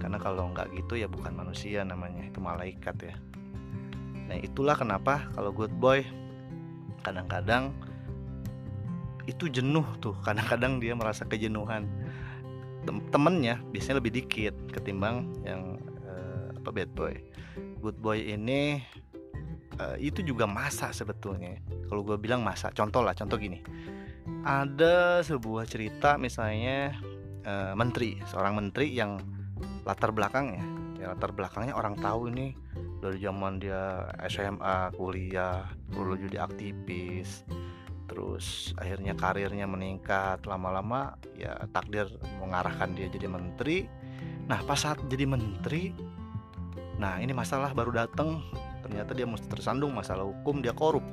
Karena 0.00 0.16
kalau 0.16 0.48
nggak 0.56 0.72
gitu 0.72 0.96
ya 0.96 1.04
bukan 1.04 1.36
manusia 1.36 1.84
namanya 1.84 2.24
itu 2.24 2.40
malaikat 2.40 2.96
ya. 2.96 3.14
Nah 4.32 4.40
itulah 4.40 4.72
kenapa 4.72 5.28
kalau 5.36 5.52
good 5.52 5.76
boy 5.76 6.00
kadang-kadang 7.04 7.76
itu 9.28 9.52
jenuh 9.52 9.84
tuh. 10.00 10.16
Kadang-kadang 10.24 10.80
dia 10.80 10.96
merasa 10.96 11.28
kejenuhan. 11.28 11.84
Tem 12.88 13.04
temennya 13.12 13.60
biasanya 13.68 14.00
lebih 14.00 14.24
dikit 14.24 14.56
ketimbang 14.72 15.28
yang 15.44 15.76
apa 16.58 16.74
bad 16.74 16.90
boy. 16.92 17.14
Good 17.78 17.98
boy 18.02 18.18
ini 18.18 18.82
uh, 19.78 19.96
itu 19.96 20.20
juga 20.26 20.44
masa 20.44 20.90
sebetulnya. 20.90 21.58
Kalau 21.88 22.02
gue 22.04 22.18
bilang 22.18 22.42
masa 22.42 22.74
contoh 22.74 23.00
lah 23.00 23.14
contoh 23.14 23.38
gini. 23.38 23.62
Ada 24.44 25.24
sebuah 25.24 25.64
cerita 25.64 26.20
misalnya 26.20 26.92
uh, 27.46 27.72
menteri 27.72 28.20
seorang 28.28 28.58
menteri 28.58 28.92
yang 28.92 29.16
latar 29.88 30.12
belakangnya 30.12 30.60
ya 30.98 31.14
latar 31.14 31.32
belakangnya 31.32 31.74
orang 31.78 31.96
tahu 31.98 32.28
ini. 32.34 32.52
Dari 32.98 33.22
zaman 33.22 33.62
dia 33.62 34.10
SMA 34.26 34.90
kuliah 34.98 35.70
dulu 35.86 36.18
jadi 36.18 36.42
aktivis 36.42 37.46
terus 38.10 38.74
akhirnya 38.74 39.14
karirnya 39.14 39.70
meningkat. 39.70 40.42
Lama-lama 40.44 41.14
ya 41.38 41.54
takdir 41.70 42.10
mengarahkan 42.42 42.98
dia 42.98 43.06
jadi 43.06 43.30
menteri. 43.30 43.86
Nah 44.50 44.58
pas 44.66 44.82
saat 44.82 44.98
jadi 45.06 45.30
menteri 45.30 45.94
nah 46.98 47.22
ini 47.22 47.30
masalah 47.30 47.70
baru 47.70 47.94
datang 47.94 48.42
ternyata 48.82 49.14
dia 49.14 49.26
mesti 49.26 49.46
tersandung 49.46 49.94
masalah 49.94 50.26
hukum 50.26 50.58
dia 50.64 50.74
korup. 50.74 51.04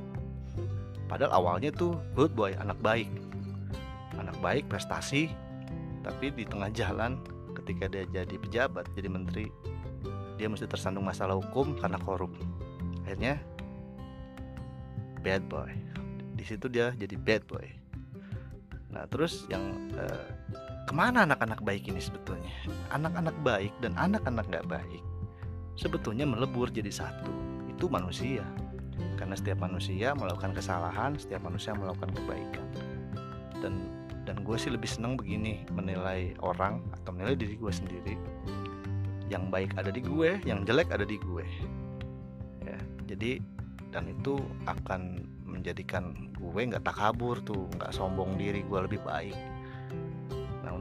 Padahal 1.06 1.38
awalnya 1.38 1.70
tuh 1.70 2.00
good 2.18 2.34
boy 2.34 2.54
anak 2.58 2.78
baik. 2.82 3.10
Anak 4.18 4.38
baik 4.42 4.66
prestasi 4.66 5.30
tapi 6.02 6.34
di 6.34 6.46
tengah 6.46 6.70
jalan 6.74 7.22
ketika 7.58 7.90
dia 7.90 8.06
jadi 8.10 8.36
pejabat 8.38 8.86
jadi 8.94 9.10
menteri 9.10 9.50
dia 10.38 10.46
mesti 10.52 10.70
tersandung 10.70 11.06
masalah 11.06 11.38
hukum 11.38 11.78
karena 11.78 12.02
korup. 12.02 12.34
Akhirnya 13.06 13.38
bad 15.22 15.46
boy. 15.46 15.70
Di 16.36 16.44
situ 16.48 16.66
dia 16.72 16.96
jadi 16.98 17.14
bad 17.20 17.46
boy. 17.46 17.68
Nah 18.90 19.06
terus 19.12 19.46
yang 19.52 19.94
eh, 20.00 20.26
ke 20.86 20.94
mana 20.94 21.26
anak-anak 21.26 21.62
baik 21.62 21.86
ini 21.92 22.02
sebetulnya? 22.02 22.50
Anak-anak 22.96 23.36
baik 23.46 23.74
dan 23.84 23.94
anak-anak 24.00 24.46
nggak 24.50 24.68
baik 24.70 25.04
sebetulnya 25.76 26.24
melebur 26.28 26.72
jadi 26.72 26.90
satu. 26.92 27.32
Itu 27.72 27.92
manusia. 27.92 28.44
Karena 29.20 29.36
setiap 29.36 29.64
manusia 29.64 30.16
melakukan 30.16 30.56
kesalahan 30.56 31.20
setiap 31.20 31.44
manusia 31.44 31.76
melakukan 31.76 32.12
kebaikan. 32.16 32.68
Dan 33.60 33.92
dan 34.26 34.42
gue 34.42 34.58
sih 34.58 34.74
lebih 34.74 34.90
senang 34.90 35.20
begini 35.20 35.68
menilai 35.70 36.34
orang 36.42 36.82
atau 36.96 37.14
menilai 37.14 37.38
diri 37.38 37.56
gue 37.60 37.72
sendiri. 37.72 38.16
Yang 39.30 39.44
baik 39.52 39.72
ada 39.78 39.92
di 39.92 40.02
gue 40.02 40.40
yang 40.48 40.64
jelek 40.64 40.90
ada 40.92 41.06
di 41.06 41.20
gue. 41.20 41.46
Ya 42.64 42.78
jadi 43.06 43.44
dan 43.94 44.12
itu 44.12 44.44
akan 44.68 45.24
menjadikan 45.48 46.34
gue 46.36 46.62
nggak 46.68 46.84
tak 46.84 47.00
kabur 47.00 47.40
tuh 47.40 47.72
nggak 47.80 47.96
sombong 47.96 48.36
diri 48.36 48.60
gue 48.68 48.80
lebih 48.84 49.00
baik 49.08 49.55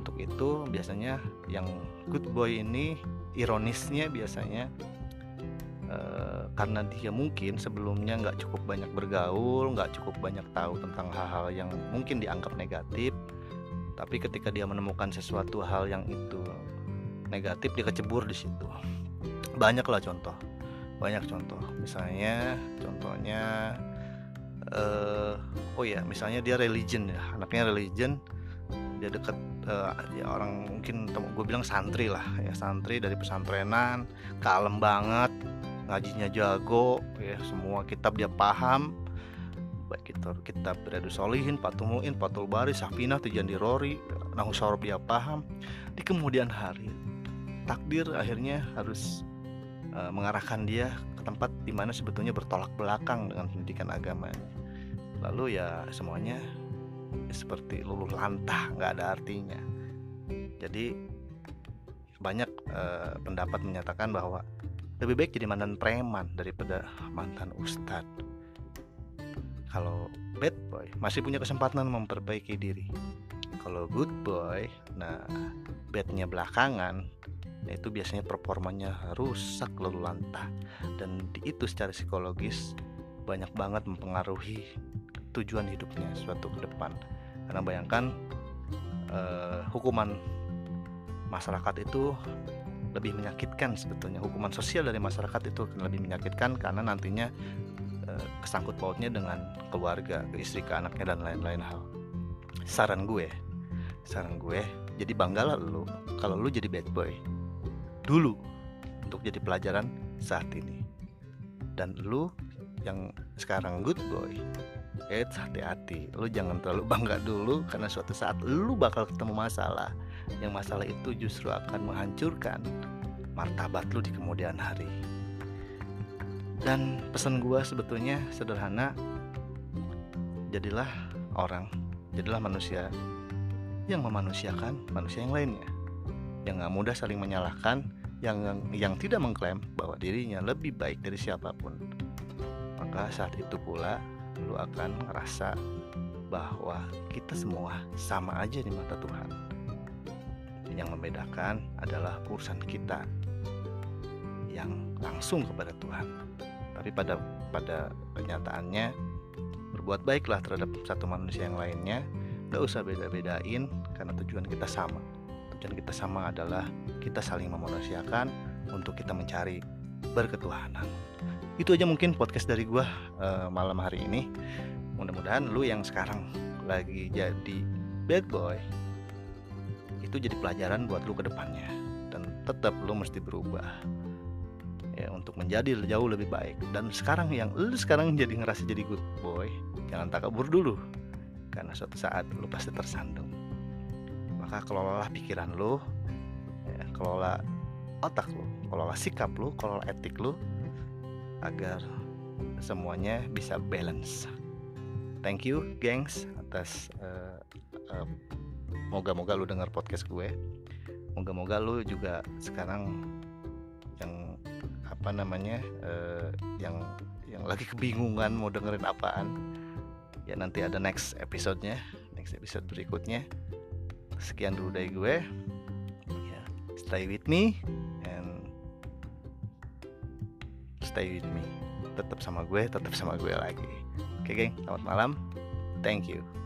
untuk 0.05 0.21
itu 0.21 0.69
biasanya 0.69 1.17
yang 1.49 1.65
good 2.13 2.29
boy 2.37 2.61
ini 2.61 3.01
ironisnya 3.35 4.13
biasanya 4.13 4.69
Uh, 5.85 6.49
karena 6.57 6.81
dia 6.97 7.13
mungkin 7.13 7.61
sebelumnya 7.61 8.17
nggak 8.17 8.41
cukup 8.41 8.65
banyak 8.65 8.89
bergaul, 8.97 9.69
nggak 9.77 9.93
cukup 9.93 10.17
banyak 10.17 10.43
tahu 10.57 10.81
tentang 10.81 11.13
hal-hal 11.13 11.53
yang 11.53 11.69
mungkin 11.93 12.25
dianggap 12.25 12.57
negatif, 12.57 13.13
tapi 13.93 14.17
ketika 14.17 14.49
dia 14.49 14.65
menemukan 14.65 15.13
sesuatu 15.13 15.61
hal 15.61 15.85
yang 15.85 16.09
itu 16.09 16.41
negatif 17.29 17.77
dia 17.77 17.85
kecebur 17.85 18.25
di 18.25 18.33
situ. 18.33 18.65
Banyak 19.61 19.85
lah 19.85 20.01
contoh 20.01 20.33
banyak 21.05 21.25
contoh. 21.29 21.61
Misalnya 21.77 22.57
contohnya 22.81 23.75
uh, 24.73 25.37
oh 25.77 25.85
ya 25.85 26.01
misalnya 26.07 26.41
dia 26.41 26.57
religion 26.57 27.11
ya 27.11 27.21
anaknya 27.37 27.69
religion 27.69 28.17
dia 29.05 29.13
dekat 29.13 29.37
uh, 29.69 29.93
ya 30.17 30.25
orang 30.25 30.65
mungkin 30.65 31.13
gue 31.13 31.45
bilang 31.45 31.61
santri 31.61 32.09
lah 32.09 32.25
ya 32.41 32.57
santri 32.57 32.97
dari 32.97 33.13
pesantrenan 33.21 34.09
kalem 34.41 34.81
banget 34.81 35.29
ngajinya 35.85 36.33
jago 36.33 37.05
ya 37.21 37.37
semua 37.45 37.85
kitab 37.85 38.17
dia 38.17 38.29
paham. 38.29 38.97
Baik 39.85 40.17
itu 40.17 40.31
kitab 40.49 40.81
Riyadu 40.89 41.13
Solihin, 41.13 41.61
Patul 41.61 41.87
Mu'in, 41.87 42.17
Patul 42.17 42.49
Bari, 42.49 42.73
Safinah, 42.73 43.21
Tujuan 43.21 43.45
Dirori, 43.45 44.01
Nahu 44.33 44.51
Sorob 44.57 44.81
dia 44.81 44.97
paham. 44.97 45.45
Di 45.93 46.01
kemudian 46.01 46.49
hari 46.49 46.89
takdir 47.69 48.09
akhirnya 48.17 48.65
harus 48.73 49.21
uh, 49.93 50.09
mengarahkan 50.09 50.65
dia 50.65 50.89
ke 51.21 51.23
tempat 51.29 51.53
di 51.69 51.73
mana 51.77 51.93
sebetulnya 51.93 52.33
bertolak 52.33 52.73
belakang 52.81 53.29
dengan 53.29 53.47
pendidikan 53.53 53.93
agamanya. 53.93 54.41
Lalu 55.21 55.61
ya 55.61 55.85
semuanya 55.93 56.41
seperti 57.31 57.83
luluh 57.83 58.11
lantah 58.11 58.71
nggak 58.75 58.91
ada 58.99 59.05
artinya. 59.19 59.61
Jadi 60.59 60.95
banyak 62.19 62.51
uh, 62.73 63.21
pendapat 63.21 63.61
menyatakan 63.61 64.09
bahwa 64.15 64.41
lebih 65.03 65.21
baik 65.21 65.37
jadi 65.37 65.45
mantan 65.45 65.77
preman 65.77 66.33
daripada 66.33 66.89
mantan 67.13 67.53
ustadz 67.61 68.25
kalau 69.75 70.07
bad 70.39 70.55
boy 70.71 70.87
masih 71.03 71.19
punya 71.19 71.43
kesempatan 71.43 71.91
memperbaiki 71.91 72.55
diri. 72.55 72.87
Kalau 73.59 73.91
good 73.91 74.11
boy 74.23 74.71
nah 74.95 75.27
badnya 75.91 76.31
belakangan 76.31 77.11
itu 77.67 77.91
biasanya 77.91 78.23
performanya 78.23 78.95
rusak 79.19 79.75
lalu 79.83 80.07
lantah. 80.07 80.47
Dan 80.95 81.27
itu 81.43 81.67
secara 81.67 81.91
psikologis 81.91 82.79
banyak 83.27 83.51
banget 83.59 83.83
mempengaruhi 83.91 84.63
tujuan 85.35 85.67
hidupnya 85.69 86.09
suatu 86.15 86.49
ke 86.55 86.65
depan. 86.65 86.95
Karena 87.51 87.61
bayangkan 87.61 88.05
eh, 89.11 89.61
hukuman 89.75 90.15
masyarakat 91.29 91.75
itu 91.83 92.15
lebih 92.95 93.11
menyakitkan 93.19 93.75
sebetulnya 93.75 94.23
hukuman 94.23 94.55
sosial 94.55 94.87
dari 94.87 95.03
masyarakat 95.03 95.51
itu 95.51 95.67
lebih 95.83 95.99
menyakitkan 95.99 96.55
karena 96.55 96.81
nantinya 96.87 97.27
eh, 98.07 98.27
kesangkut 98.41 98.79
pautnya 98.79 99.11
dengan 99.11 99.43
keluarga, 99.75 100.23
ke 100.31 100.39
istri, 100.39 100.63
ke 100.63 100.71
anaknya 100.71 101.15
dan 101.15 101.21
lain-lain 101.27 101.61
hal. 101.61 101.83
Saran 102.65 103.05
gue, 103.05 103.27
saran 104.07 104.39
gue, 104.39 104.63
jadi 104.97 105.13
banggalah 105.13 105.59
lu 105.59 105.83
kalau 106.23 106.39
lu 106.39 106.49
jadi 106.49 106.71
bad 106.71 106.87
boy 106.95 107.11
dulu 108.07 108.39
untuk 109.03 109.21
jadi 109.27 109.43
pelajaran 109.43 109.91
saat 110.23 110.47
ini. 110.55 110.87
Dan 111.75 111.99
lu 111.99 112.31
yang 112.87 113.11
sekarang 113.35 113.83
good 113.83 113.99
boy, 114.07 114.39
eh 115.13 115.27
hati-hati, 115.27 116.15
lu 116.17 116.27
jangan 116.31 116.63
terlalu 116.63 116.85
bangga 116.93 117.17
dulu 117.23 117.67
karena 117.69 117.91
suatu 117.91 118.17
saat 118.17 118.39
lu 118.43 118.75
bakal 118.79 119.05
ketemu 119.05 119.35
masalah 119.35 119.91
yang 120.41 120.55
masalah 120.55 120.87
itu 120.89 121.13
justru 121.13 121.53
akan 121.53 121.85
menghancurkan 121.85 122.65
martabat 123.37 123.85
lu 123.93 124.01
di 124.01 124.15
kemudian 124.15 124.57
hari. 124.57 124.89
Dan 126.65 127.03
pesan 127.13 127.45
gua 127.45 127.61
sebetulnya 127.61 128.17
sederhana, 128.33 128.97
jadilah 130.49 130.89
orang, 131.37 131.69
jadilah 132.17 132.41
manusia 132.41 132.89
yang 133.85 134.01
memanusiakan 134.01 134.89
manusia 134.97 135.21
yang 135.29 135.35
lainnya, 135.35 135.69
yang 136.49 136.65
gak 136.65 136.73
mudah 136.73 136.95
saling 136.97 137.21
menyalahkan, 137.21 137.85
yang 138.25 138.41
yang 138.73 138.97
tidak 138.97 139.21
mengklaim 139.21 139.61
bahwa 139.77 140.01
dirinya 140.01 140.41
lebih 140.41 140.73
baik 140.73 141.05
dari 141.05 141.21
siapa 141.21 141.53
pun. 141.53 141.77
Maka 142.81 143.13
saat 143.13 143.37
itu 143.37 143.61
pula 143.61 144.01
lu 144.47 144.59
akan 144.59 144.95
ngerasa 145.09 145.55
bahwa 146.29 146.83
kita 147.15 147.39
semua 147.39 147.79
sama 147.95 148.35
aja 148.43 148.59
di 148.59 148.71
mata 148.75 148.99
Tuhan 148.99 149.29
yang 150.75 150.91
membedakan 150.91 151.63
adalah 151.79 152.19
urusan 152.27 152.59
kita 152.67 153.07
yang 154.51 154.71
langsung 154.99 155.47
kepada 155.47 155.71
Tuhan. 155.79 156.07
Tapi 156.75 156.91
pada 156.91 157.15
pada 157.55 157.95
kenyataannya 158.19 158.91
berbuat 159.79 160.03
baiklah 160.03 160.43
terhadap 160.43 160.71
satu 160.83 161.07
manusia 161.07 161.47
yang 161.47 161.59
lainnya, 161.59 162.03
gak 162.51 162.63
usah 162.63 162.83
beda-bedain 162.83 163.71
karena 163.95 164.13
tujuan 164.23 164.47
kita 164.47 164.67
sama. 164.67 164.99
Tujuan 165.59 165.75
kita 165.79 165.93
sama 165.95 166.35
adalah 166.35 166.67
kita 166.99 167.23
saling 167.23 167.51
memanusiakan 167.51 168.31
untuk 168.75 168.99
kita 168.99 169.15
mencari 169.15 169.63
berketuhanan. 170.15 170.87
Itu 171.55 171.71
aja 171.79 171.87
mungkin 171.87 172.19
podcast 172.19 172.51
dari 172.51 172.67
gua 172.67 172.83
uh, 173.23 173.47
malam 173.47 173.79
hari 173.79 174.03
ini. 174.03 174.27
Mudah-mudahan 174.99 175.55
lu 175.55 175.63
yang 175.63 175.87
sekarang 175.87 176.35
lagi 176.67 177.13
jadi 177.15 177.63
bad 178.11 178.27
boy 178.27 178.59
itu 180.03 180.19
jadi 180.19 180.35
pelajaran 180.43 180.91
buat 180.91 181.07
lu 181.07 181.15
ke 181.15 181.23
depannya. 181.31 181.71
Dan 182.11 182.43
tetap 182.43 182.75
lu 182.83 182.99
mesti 182.99 183.23
berubah 183.23 183.87
ya 184.99 185.11
untuk 185.15 185.39
menjadi 185.39 185.79
jauh 185.87 186.11
lebih 186.11 186.27
baik. 186.27 186.59
Dan 186.75 186.91
sekarang 186.91 187.31
yang 187.31 187.55
lu 187.55 187.79
sekarang 187.79 188.19
jadi 188.19 188.35
ngerasa 188.35 188.67
jadi 188.67 188.83
good 188.91 189.03
boy 189.23 189.47
jangan 189.87 190.11
takabur 190.11 190.51
dulu. 190.51 190.75
Karena 191.55 191.71
suatu 191.71 191.95
saat 191.95 192.27
lu 192.35 192.51
pasti 192.51 192.75
tersandung. 192.75 193.31
Maka 194.43 194.59
kelolalah 194.67 195.07
pikiran 195.07 195.55
lu 195.55 195.79
ya, 196.67 196.83
kelola 196.99 197.39
otak 198.03 198.27
lu 198.35 198.43
kelola 198.67 198.99
sikap 198.99 199.31
lu 199.39 199.55
kelola 199.55 199.87
etik 199.87 200.19
lu 200.19 200.35
agar 201.45 201.81
semuanya 202.59 203.23
bisa 203.31 203.61
balance. 203.61 204.27
Thank 205.21 205.49
you 205.49 205.77
gengs 205.81 206.29
atas 206.37 206.93
uh, 207.01 207.41
uh, 207.93 208.09
moga-moga 208.93 209.37
lu 209.37 209.49
dengar 209.49 209.69
podcast 209.73 210.05
gue. 210.09 210.33
Moga-moga 211.15 211.63
lu 211.63 211.85
juga 211.87 212.21
sekarang 212.43 213.07
yang 214.03 214.37
apa 214.89 215.11
namanya 215.15 215.63
uh, 215.85 216.29
yang 216.59 216.83
yang 217.31 217.47
lagi 217.47 217.65
kebingungan 217.65 218.35
mau 218.35 218.51
dengerin 218.51 218.85
apaan 218.85 219.55
ya 220.25 220.35
nanti 220.35 220.65
ada 220.65 220.81
next 220.81 221.15
episodenya 221.21 221.79
next 222.17 222.33
episode 222.33 222.65
berikutnya. 222.67 223.25
Sekian 224.17 224.57
dulu 224.57 224.73
dari 224.73 224.89
gue. 224.89 225.15
Ya 226.09 226.41
stay 226.81 227.05
with 227.05 227.29
me 227.29 227.61
stay 230.95 231.19
with 231.19 231.27
me. 231.35 231.43
Tetap 231.99 232.23
sama 232.23 232.47
gue 232.47 232.71
tetap 232.71 232.95
sama 232.95 233.19
gue 233.19 233.35
lagi. 233.35 233.67
Oke 234.23 234.31
okay, 234.31 234.35
geng. 234.47 234.55
Selamat 234.63 234.83
malam. 234.87 235.11
Thank 235.83 236.07
you 236.07 236.44